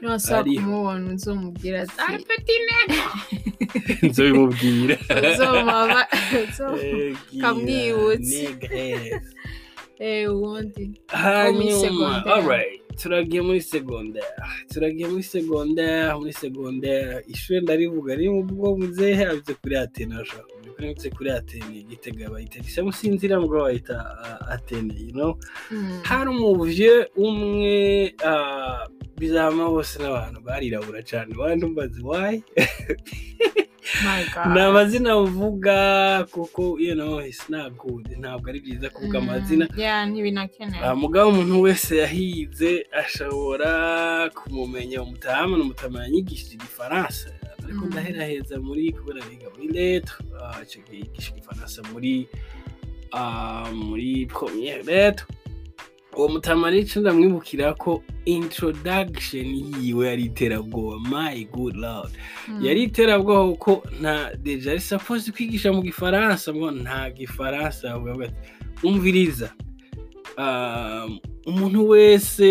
Nibasaba 0.00 0.40
Ariho. 0.40 0.62
kumubona 0.64 1.14
uzomubwira 1.14 1.82
ati 1.82 2.24
nzobimubwira. 4.06 4.96
Uzomama 5.32 6.00
uzo- 6.42 6.76
Eh, 6.80 7.16
gira 7.30 7.42
Kamwibutse. 7.48 8.48
Eh 10.00 10.32
ubundi 10.32 10.84
hanyuma 11.22 12.24
alright 12.34 12.80
turagiye 13.00 13.40
muri 13.42 13.60
secondaire 13.60 14.32
turagiye 14.72 15.06
muri 15.12 15.22
secondaire 15.22 16.14
muri 16.20 16.32
secondaire 16.32 17.24
ishuri 17.32 17.60
ndarivuga 17.60 18.10
riri 18.16 18.30
mu 18.36 18.42
bwo 18.48 18.68
muzehe 18.80 19.22
abize 19.30 19.52
kuri 19.60 19.74
atene 19.84 20.14
ashaka 20.22 20.60
kumenya 20.80 21.10
kuri 21.16 21.30
atene 21.30 21.84
gitega 21.90 22.32
bayita 22.32 22.58
gisa 22.64 22.80
musinzira 22.82 23.40
mbwo 23.40 23.60
bayita 23.64 23.96
uh, 24.24 24.52
atene 24.54 24.94
you 25.06 25.12
know? 25.12 25.32
Mm. 25.70 26.00
hari 26.08 26.28
umuvye 26.30 26.92
umwe 27.16 27.76
ah, 28.24 28.84
bizama 29.18 29.68
bose 29.68 29.94
n'abantu 30.00 30.38
barirabura 30.46 31.00
cyane 31.10 31.30
wandi 31.40 31.66
my 31.66 31.86
god 32.00 32.42
ni 34.54 34.60
amazina 34.60 35.20
mvuga 35.20 35.76
kuko 36.30 36.76
you 36.80 36.94
know 36.94 37.20
it's 37.20 37.48
not 37.48 37.72
good. 37.76 38.08
Ntabwo 38.18 38.50
ari 38.50 38.60
byiza 38.60 38.90
kuvuga 38.90 39.20
Mm. 39.20 39.28
amazina. 39.28 39.68
Ah, 40.82 40.94
mugabo 40.94 41.30
umuntu 41.30 41.60
wese 41.60 41.96
yahize 41.96 42.86
ashobora 42.92 44.30
kumumenya 44.30 45.02
umutama 45.02 45.56
n'umutama 45.56 46.02
yanyigishije 46.04 46.54
igifaransa. 46.54 47.30
Ariko 47.64 47.84
Mm. 47.84 47.90
ndaheraheza 47.90 48.60
muri 48.60 48.92
kubera 48.92 49.20
biga 49.30 49.46
muri 49.54 49.68
letre 49.68 50.14
ah, 50.42 50.60
yigisha 50.92 51.30
igifaransa 51.32 51.82
muri 51.92 52.28
ah, 53.12 53.68
muri 53.72 54.26
première 54.26 54.82
letre 54.82 55.26
uwo 56.20 56.28
mutama 56.28 56.70
nico 56.70 57.00
ndamwibukira 57.00 57.74
ko 57.74 58.02
introduction 58.24 59.46
yiwe 59.80 60.06
yari 60.08 60.24
iterabwoba. 60.24 60.96
My 61.08 61.44
good 61.44 61.76
lord. 61.76 62.12
Yari 62.60 62.82
iterabwoba 62.82 63.52
kuko 63.52 63.88
nta 64.00 64.34
deja 64.36 64.70
ari 64.70 64.80
supposed 64.80 65.34
kwigisha 65.34 65.72
mu 65.72 65.82
gifaransa 65.82 66.54
ngo 66.54 66.70
nta 66.70 67.10
gifaransa 67.10 67.94
ati 67.94 68.34
umviriza 68.82 69.52
um, 70.38 71.18
umuntu 71.46 71.88
wese 71.88 72.50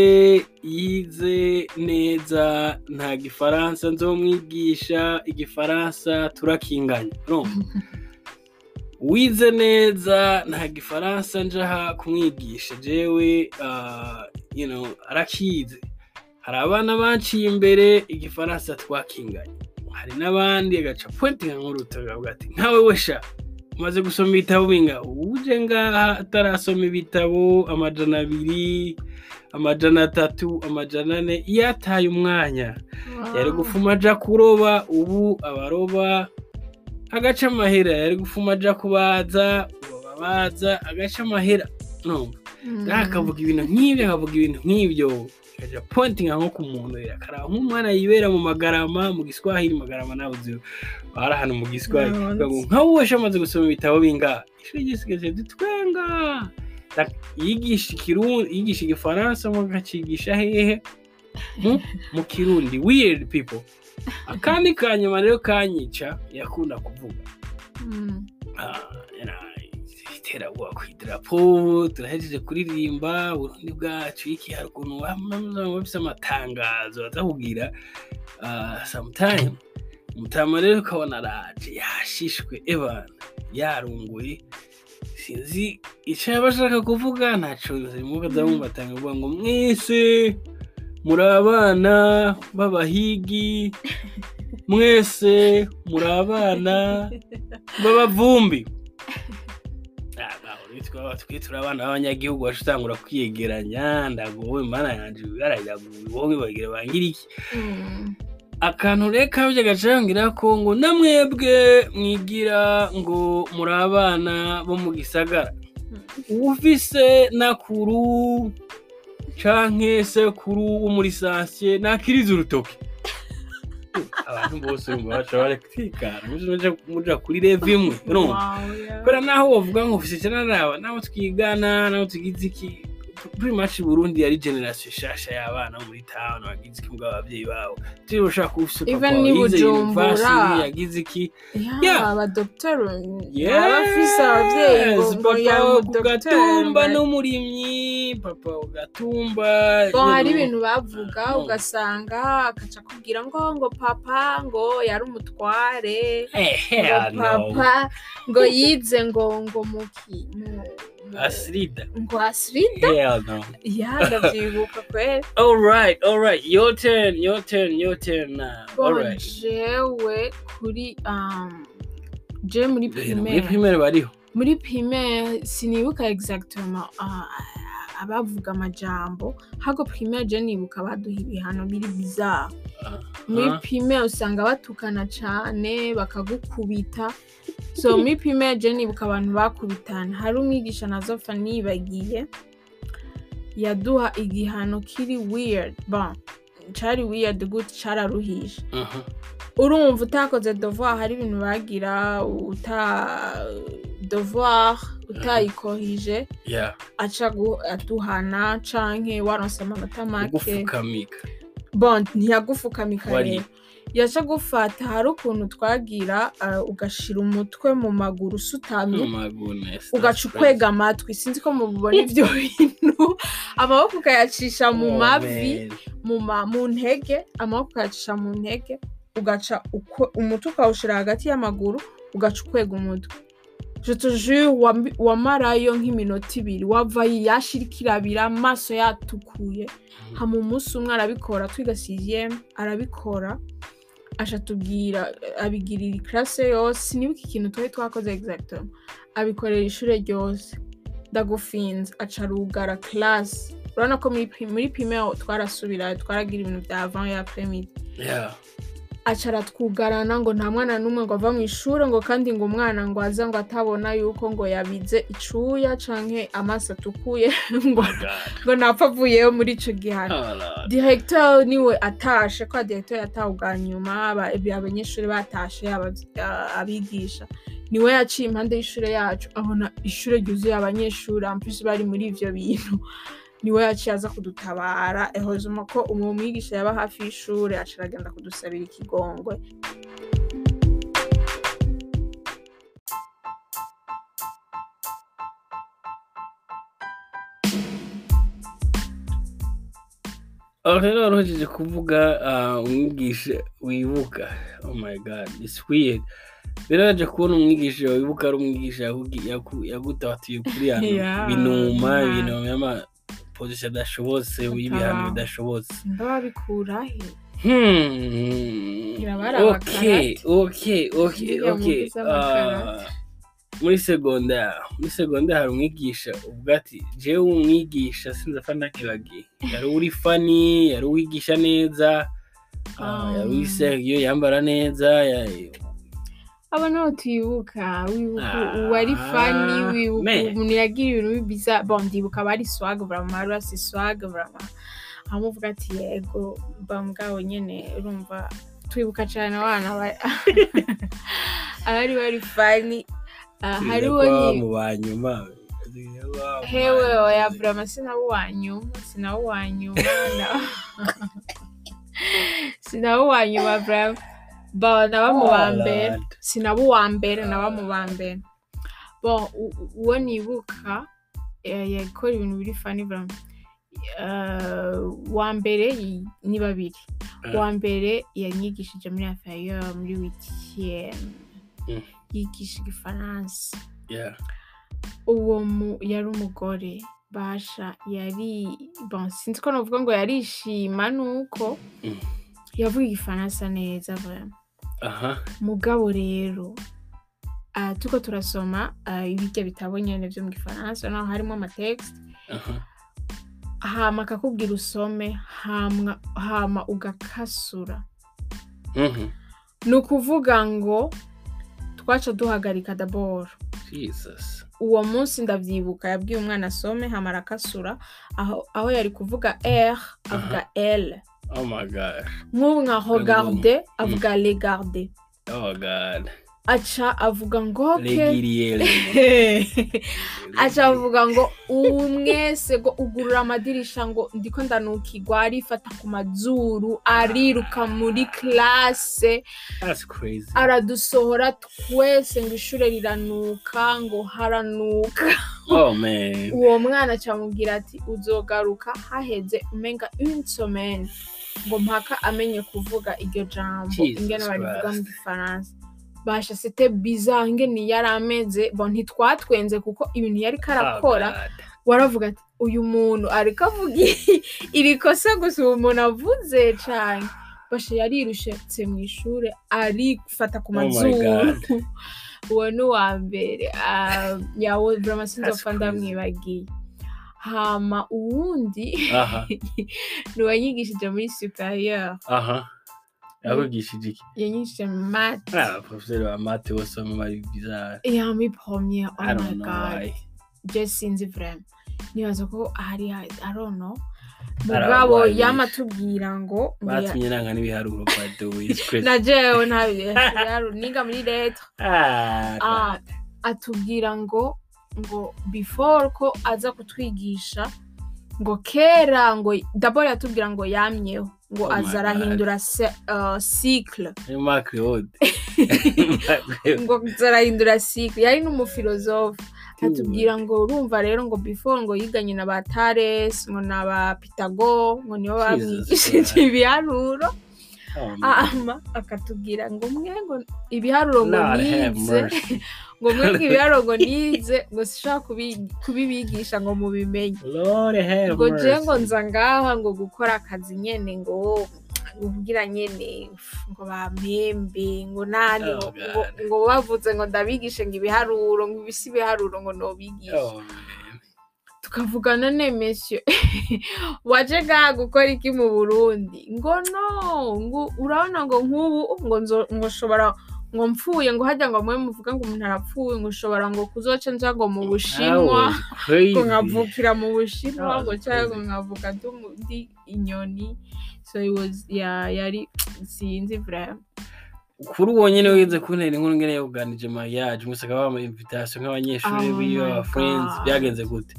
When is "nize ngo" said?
531.37-532.89, 533.77-534.63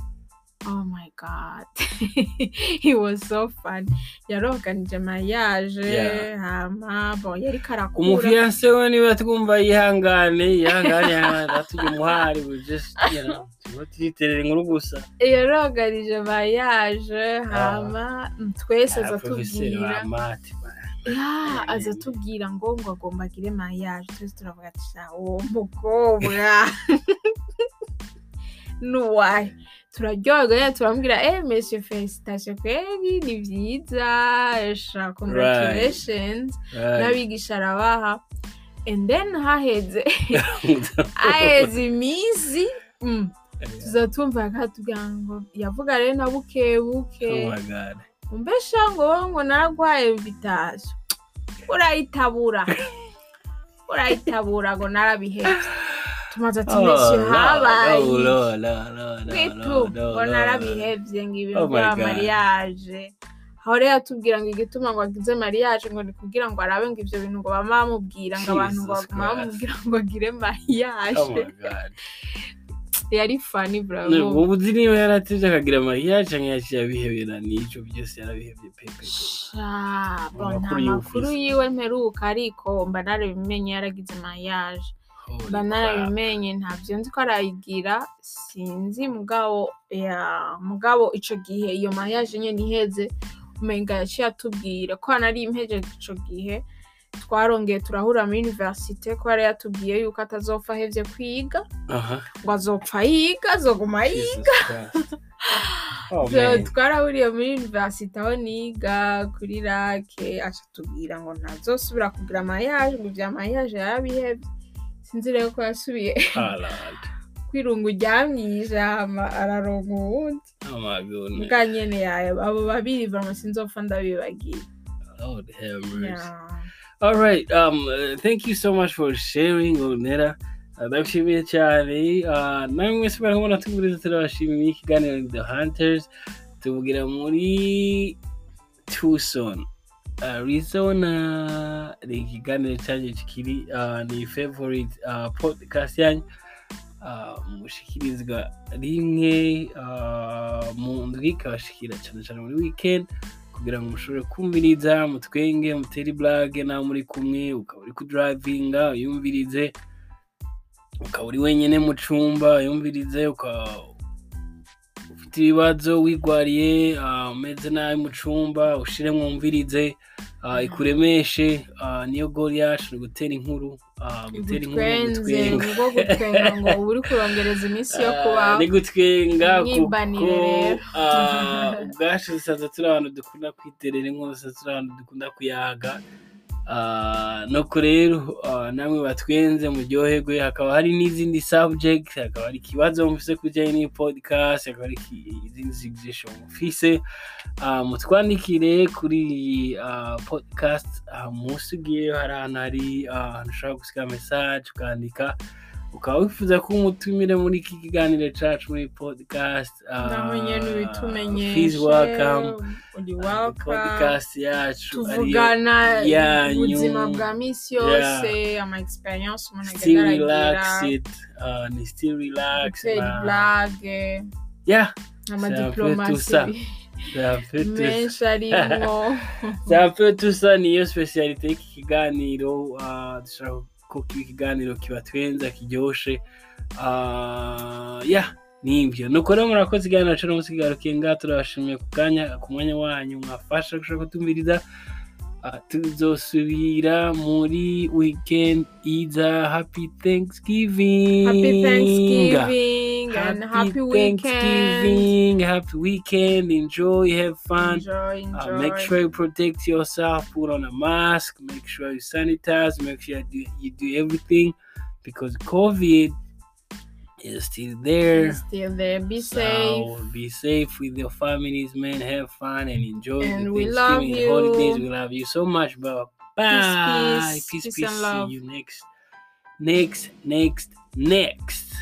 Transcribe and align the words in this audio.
Oh 0.67 0.85
my 0.85 1.09
god. 1.17 1.65
He 2.85 2.95
was 2.95 3.21
so 3.27 3.49
fun. 3.63 3.87
Yaroganije 4.31 4.99
Yeah. 5.85 6.39
hama 6.41 7.17
bon 7.23 7.41
yari 7.43 7.59
karakura. 7.59 8.09
Umufiyanse 8.09 8.71
we 8.71 8.89
niba 8.91 9.15
twumva 9.15 9.59
yihangane 9.59 10.45
yihangane 10.45 11.15
atujya 11.53 11.91
umuhari 11.91 12.41
tuyiterera 13.87 14.41
inkuru 14.43 14.65
gusa. 14.65 15.03
Yaroganije 15.21 16.23
mariage 16.23 17.41
hama 17.51 18.31
twese 18.59 19.01
aza 19.01 19.19
profeseri 19.19 19.71
tubwira. 19.71 20.01
Ba 20.03 20.05
mati 20.05 20.55
ya 21.07 21.69
aza 21.69 21.95
tubwira 21.95 22.51
ngo 22.53 22.77
ngo 22.81 22.91
agomba 22.93 23.25
agire 23.25 23.51
mariage 23.51 24.07
twese 24.17 24.37
turavuga 24.37 24.69
ati 24.69 24.81
"Sha, 24.93 25.09
uwo 25.19 25.41
mukobwa 25.51 26.69
nuwahe 28.81 29.55
turaryoga 29.97 30.72
turamubwira 30.72 31.22
eh 31.22 31.43
monsieur 31.45 31.82
felicitation 31.82 32.57
kweri 32.57 33.20
ni 33.20 33.34
byiza 33.43 34.07
sha 34.76 35.12
congratulations. 35.12 36.55
N'abigisha 36.74 37.57
arabaha. 37.57 38.20
And 38.86 39.09
then 39.11 39.34
haheze. 39.34 40.05
Haheze 41.14 41.86
iminsi 41.86 42.68
mm, 43.03 43.30
tuza 43.61 44.09
tumva 44.09 44.45
akatubwira 44.45 45.09
ngo 45.11 45.43
yavuga 45.55 45.99
rero 45.99 46.14
na 46.14 46.30
buke 46.30 46.80
buke. 46.80 47.47
Oh 47.47 48.34
umbesha 48.34 48.91
ngo 48.91 49.28
ngo 49.28 49.43
naragwaye 49.43 50.11
invitation 50.11 50.95
urayitabura. 51.68 52.66
Urayitabura 53.91 54.76
ngo 54.76 54.88
narabihebye. 54.88 55.57
Tumaze 56.31 56.61
ati 56.61 56.76
monsieur 56.76 57.22
habaye 57.33 57.99
kwitu 59.31 59.76
ngo 59.91 60.22
narabihebye 60.33 61.20
ngo 61.26 61.37
ibi 61.43 61.53
Oh 61.59 61.66
bya 61.68 61.97
mariage. 61.97 63.03
Aho 63.61 63.74
rero 63.78 63.95
atubwira 63.99 64.37
ngo 64.41 64.49
igituma 64.55 64.89
ngo 64.93 65.01
agize 65.05 65.33
mariage 65.35 65.87
ngo 65.91 66.03
ni 66.03 66.12
kugira 66.16 66.47
ngo 66.49 66.59
arabe 66.62 66.87
ngo 66.89 67.01
ibyo 67.05 67.18
bintu 67.20 67.39
ngo 67.39 67.51
bama 67.53 67.76
bamubwira 67.85 68.37
ngo 68.41 68.51
abantu 68.57 68.78
ngo 68.81 68.93
baguma 68.95 69.28
bamubwira 69.31 69.74
ngo 69.85 69.97
agire 70.01 70.28
oh 70.31 70.39
mariage 70.45 71.43
god. 71.61 71.93
Yari 73.11 73.39
fani 73.43 73.83
bravo 73.83 74.14
ubu 74.31 74.55
uzi 74.55 74.70
niba 74.72 74.95
yaratevye 75.03 75.47
akagira 75.51 75.83
mariage 75.83 76.31
canke 76.31 76.49
yaciye 76.55 76.78
abihebera 76.83 77.37
nico 77.43 77.78
byose 77.89 78.14
yarabihevye 78.22 78.70
pepe 78.76 79.05
nta 80.62 80.76
makuru 80.89 81.28
yiwe 81.43 81.66
mperuka 81.74 82.22
ariko 82.33 82.68
mba 82.89 83.03
narabimenye 83.03 83.70
yaragize 83.76 84.14
mariage. 84.22 84.89
Mba 85.49 85.62
narabimenye 85.62 86.51
ntabyo 86.61 86.95
nzi 86.99 87.09
ko 87.11 87.18
arayigira 87.24 87.95
sinzi 88.20 89.03
mugabo 89.16 89.59
ya 89.91 90.20
mugabo 90.68 91.05
ico 91.18 91.35
gihe 91.47 91.68
iyo 91.78 91.91
mariage 91.99 92.39
nyene 92.39 92.62
iheze 92.66 93.05
umenga 93.61 93.95
yaciye 94.01 94.26
atubwira 94.31 94.93
ko 95.03 95.09
nari 95.18 95.43
impejeje 95.43 95.89
ico 95.99 96.14
gihe 96.28 96.57
twarongeye 97.22 97.81
turahura 97.81 98.26
muri 98.26 98.41
universite 98.47 99.09
ko 99.18 99.24
yari 99.31 99.43
yatubwiye 99.49 99.95
yuko 100.03 100.18
atazopfa 100.22 100.72
ahevye 100.74 101.03
kwiga 101.12 101.61
ngo 102.43 102.51
azopfa 102.57 102.99
yiga 103.11 103.49
azoguma 103.57 104.01
yiga. 104.12 104.59
Oh, 106.12 106.26
twarahuriye 106.68 107.28
muri 107.31 107.51
universite 107.61 108.18
aho 108.20 108.35
niga 108.45 109.31
kuri 109.39 109.61
rake 109.62 110.43
aca 110.43 110.64
tubwira 110.74 111.14
ngo 111.22 111.31
ntazosubira 111.39 112.11
kugira 112.11 112.43
mariage 112.43 112.97
ngo 112.99 113.07
ibya 113.11 113.31
mariage 113.31 113.76
yarabihebye 113.78 114.49
sinzi 115.11 115.33
rero 115.33 115.51
ko 115.51 115.63
yasubiye 115.63 116.15
Ah, 116.37 116.57
kwirunga 117.51 117.87
uryamyije 117.89 118.79
hama 118.79 119.25
araronka 119.41 119.93
uwundi 119.93 120.47
Oh 120.73 120.79
bwa 121.49 121.67
nyene 121.67 121.99
yayo 122.01 122.33
abo 122.43 122.63
babiri 122.67 123.07
bama 123.07 123.35
sinzopfa 123.35 123.83
ndabibagiye 123.83 124.63
Lord 125.21 125.51
have 125.61 125.85
mercy. 125.95 126.25
Yeah. 126.25 126.49
All 127.03 127.15
right. 127.15 127.51
Um, 127.53 127.87
uh, 127.89 128.17
thank 128.17 128.47
you 128.47 128.55
so 128.55 128.73
much 128.75 128.95
for 128.95 129.15
sharing, 129.15 129.77
Onera. 129.77 130.35
Uh, 130.79 130.87
ndabishimiye 130.87 131.43
cyane 131.43 132.25
uh, 132.25 132.65
namwe 132.73 132.99
mwese 132.99 133.21
bari 133.23 133.35
kubona 133.35 133.57
tuguriza 133.59 133.99
turabashimiye 133.99 134.71
ikiganiro 134.71 135.17
ni 135.19 135.29
the 135.29 135.41
hunters 135.41 136.09
tuvugira 136.61 137.07
muri 137.07 138.17
tucson 138.85 139.67
arizona 140.23 141.97
ni 142.07 142.16
ikiganiro 142.18 142.77
cyanjye 142.77 143.12
kikiri 143.12 143.66
uh, 143.75 144.03
ni 144.11 144.27
favorite 144.27 144.95
uh, 145.07 145.33
podcast 145.39 145.99
yanyu. 145.99 146.23
Uh, 147.01 147.47
mushikirizwa 147.49 148.51
rimwe 148.81 149.71
uh, 149.77 150.77
mu 150.77 151.07
ndwi 151.07 151.29
ikabashikira 151.29 151.97
cyane 151.97 152.23
cyane 152.23 152.41
muri 152.41 152.55
weekend 152.55 153.07
kugira 153.53 153.81
ngo 153.83 153.91
mushobore 153.91 154.23
kumviriza 154.29 155.07
mutwenge 155.09 155.75
mutere 155.75 156.11
iburage 156.12 156.64
nawe 156.64 156.85
muri 156.85 157.03
kumwe 157.05 157.53
ukaba 157.57 157.83
uri 157.83 157.93
kudrivinga 157.93 158.91
uyumvirize 158.91 159.73
ukaba 161.01 161.25
uri 161.29 161.39
wenyine 161.39 161.79
mu 161.81 161.95
cumba 161.97 162.57
uyumvirize 162.61 163.27
ukaba 163.27 163.68
ufite 165.31 165.45
ibibazo 165.45 165.93
wigwariye 166.05 166.99
ah, 166.99 167.31
umeze 167.31 167.70
nabi 167.70 167.97
mu 168.03 168.11
cumba 168.18 168.64
ushire 168.83 169.11
mwumvirize 169.11 169.85
ah, 170.43 170.62
ikuremeshe 170.66 171.49
ah, 171.83 172.03
niyo 172.07 172.28
gori 172.35 172.59
yacu 172.59 172.87
ni 172.91 172.99
gutera 173.05 173.33
inkuru 173.39 173.78
gutera 174.35 174.62
inkuru 174.66 174.91
gutwenga. 175.95 176.51
ngo 176.59 176.70
uba 176.70 176.87
uri 176.91 177.01
kurongereza 177.07 177.62
iminsi 177.70 178.03
yo 178.03 178.12
kubaho. 178.22 178.59
ni 178.59 178.66
gutwenga 178.74 179.51
kuko 179.62 179.97
ubwacu 181.83 182.26
dusanzwe 182.35 182.66
turi 182.74 182.87
abantu 182.89 183.11
dukunda 183.18 183.49
kwiterera 183.59 184.07
inkuru 184.11 184.31
dusanzwe 184.35 184.59
turi 184.59 184.70
abantu 184.72 184.93
dukunda 184.99 185.26
kuyaga. 185.37 185.93
Nuko 187.51 187.81
rero 187.81 188.37
ah, 188.45 188.73
namwe 188.73 189.03
batwenze 189.03 189.69
muryoherwe 189.69 190.39
hakaba 190.41 190.73
hari 190.73 190.93
n'izindi 190.93 191.41
subject 191.41 192.15
hakaba 192.15 192.47
hari 192.47 192.59
ikibazo 192.59 193.11
mufise 193.11 193.37
ku 193.37 193.43
bijyanye 193.47 193.73
n'iyi 193.73 193.89
podcast 193.89 194.67
hakaba 194.67 194.85
hari 194.85 194.97
izindi 195.47 195.75
suggestion 195.75 196.33
mufise 196.45 197.01
Ah, 197.63 197.85
mutwandikire 197.85 198.87
kuri 198.89 199.77
ah, 199.83 200.17
podcast. 200.29 201.03
Ah, 201.13 201.31
munsi 201.31 201.77
ugiyeyo 201.77 202.17
hari 202.17 202.33
ahantu 202.33 202.59
hari 202.59 203.09
ah, 203.09 203.15
ahantu 203.15 203.51
ushobora 203.51 203.79
gusiga 203.79 204.07
message 204.07 204.65
ukandika. 204.77 205.37
Ukaba 205.93 206.18
wifuza 206.18 206.61
ko 206.61 206.68
umutumire 206.74 207.34
muri 207.36 207.59
iki 207.59 207.74
kiganiro 207.82 208.30
cacu 208.38 208.70
muri 208.70 208.88
ah, 209.91 210.30
uri 210.72 210.86
Ah, 210.86 210.93
welcome. 211.86 213.64
podcast 213.64 214.36
yacu 214.36 214.91
tuvugana 214.91 215.76
ubuzima 216.57 217.07
bwa 217.07 217.34
misi 217.34 217.74
yose 217.74 218.61
ama 218.61 218.78
experience 218.78 219.43
umuntu 219.53 219.70
aragira 219.70 220.82
it 220.88 221.09
uh, 221.43 221.66
ni 221.74 221.86
c'est 227.14 227.24
un 227.24 227.41
peu 227.51 227.64
tout 227.64 227.68
menshi 227.76 228.18
tout 230.16 230.32
ça. 230.32 230.59
Niyo 230.59 230.84
specialité 230.86 231.49
y'iki 231.49 231.66
kiganiro 231.74 232.76
dushaka 233.24 233.51
kiba 233.51 233.70
ikiganiro 233.99 234.74
kibatwenza 234.74 235.51
kiryoshe. 235.51 236.20
Uh, 236.78 238.01
yeah 238.09 238.34
ni 238.62 238.88
byo 238.93 239.09
nuko 239.09 239.34
rero 239.34 239.49
murakoze 239.49 239.88
ikiganiro 239.88 240.16
cyo 240.16 240.28
munsi 240.28 240.53
kigarukiye 240.53 240.95
ngaha 241.01 241.16
turabashimiye 241.16 241.76
ku 241.80 241.86
kanya 241.91 242.36
ku 242.38 242.53
mwanya 242.53 242.76
wanyu 242.76 243.18
mwafasha 243.18 243.78
gushaka 243.78 244.05
kutumviriza 244.05 244.61
Ah, 244.61 244.99
tuzosubira 245.68 247.14
muri 247.14 247.88
weekend 247.93 248.66
iza 248.84 249.49
happy 249.49 249.88
thanksgiving 250.03 251.26
happy 251.26 251.62
thanksgiving 251.62 253.16
and 253.16 253.45
happy 253.45 253.80
weekend 253.80 254.20
Thanksgiving, 254.20 255.41
happy 255.41 255.76
weekend. 255.76 256.53
Enjoy, 256.53 257.11
have 257.16 257.38
fun. 257.41 257.74
enjoy 257.74 258.24
Uh, 258.24 258.38
enjoy 258.38 258.59
make 258.59 258.76
sure 258.78 259.01
you 259.01 259.11
protect 259.11 259.66
yourself. 259.66 260.30
Put 260.32 260.51
on 260.51 260.64
a 260.64 260.72
mask. 260.72 261.38
Make 261.41 261.66
sure 261.66 261.93
you 261.93 262.01
sanitize. 262.01 262.80
Make 262.82 263.01
sure 263.01 263.18
you 263.18 263.24
do, 263.30 263.51
you 263.61 263.70
do 263.72 263.97
everything 263.97 264.55
because 265.03 265.36
COVID 265.38 266.14
is 267.25 267.45
still 267.47 267.77
there. 267.83 268.33
still 268.33 268.75
there 268.77 269.01
be 269.01 269.21
So 269.21 269.97
safe 269.97 270.12
be 270.12 270.29
safe 270.29 270.79
with 270.81 270.97
your 270.99 271.11
families, 271.11 271.75
man. 271.75 272.01
Have 272.01 272.31
fun 272.33 272.68
and 272.68 272.85
enjoy 272.85 273.23
And 273.23 273.45
the 273.45 273.51
we 273.53 273.66
love 273.66 274.03
Thanksgiving 274.03 274.14
and 274.14 274.27
holidays. 274.27 274.77
you. 274.77 274.85
We 274.85 274.89
love 274.89 275.12
you 275.12 275.25
so 275.27 275.45
much, 275.45 275.79
bro. 275.79 276.11
Bye. 276.37 277.41
peace, 277.43 277.47
peace, 277.47 277.66
peace 277.66 277.75
peace. 277.75 277.91
and 277.91 278.03
love. 278.03 278.29
See 278.29 278.35
you 278.35 278.41
next, 278.47 278.83
next, 279.61 280.11
next, 280.25 280.71
next. 280.97 281.75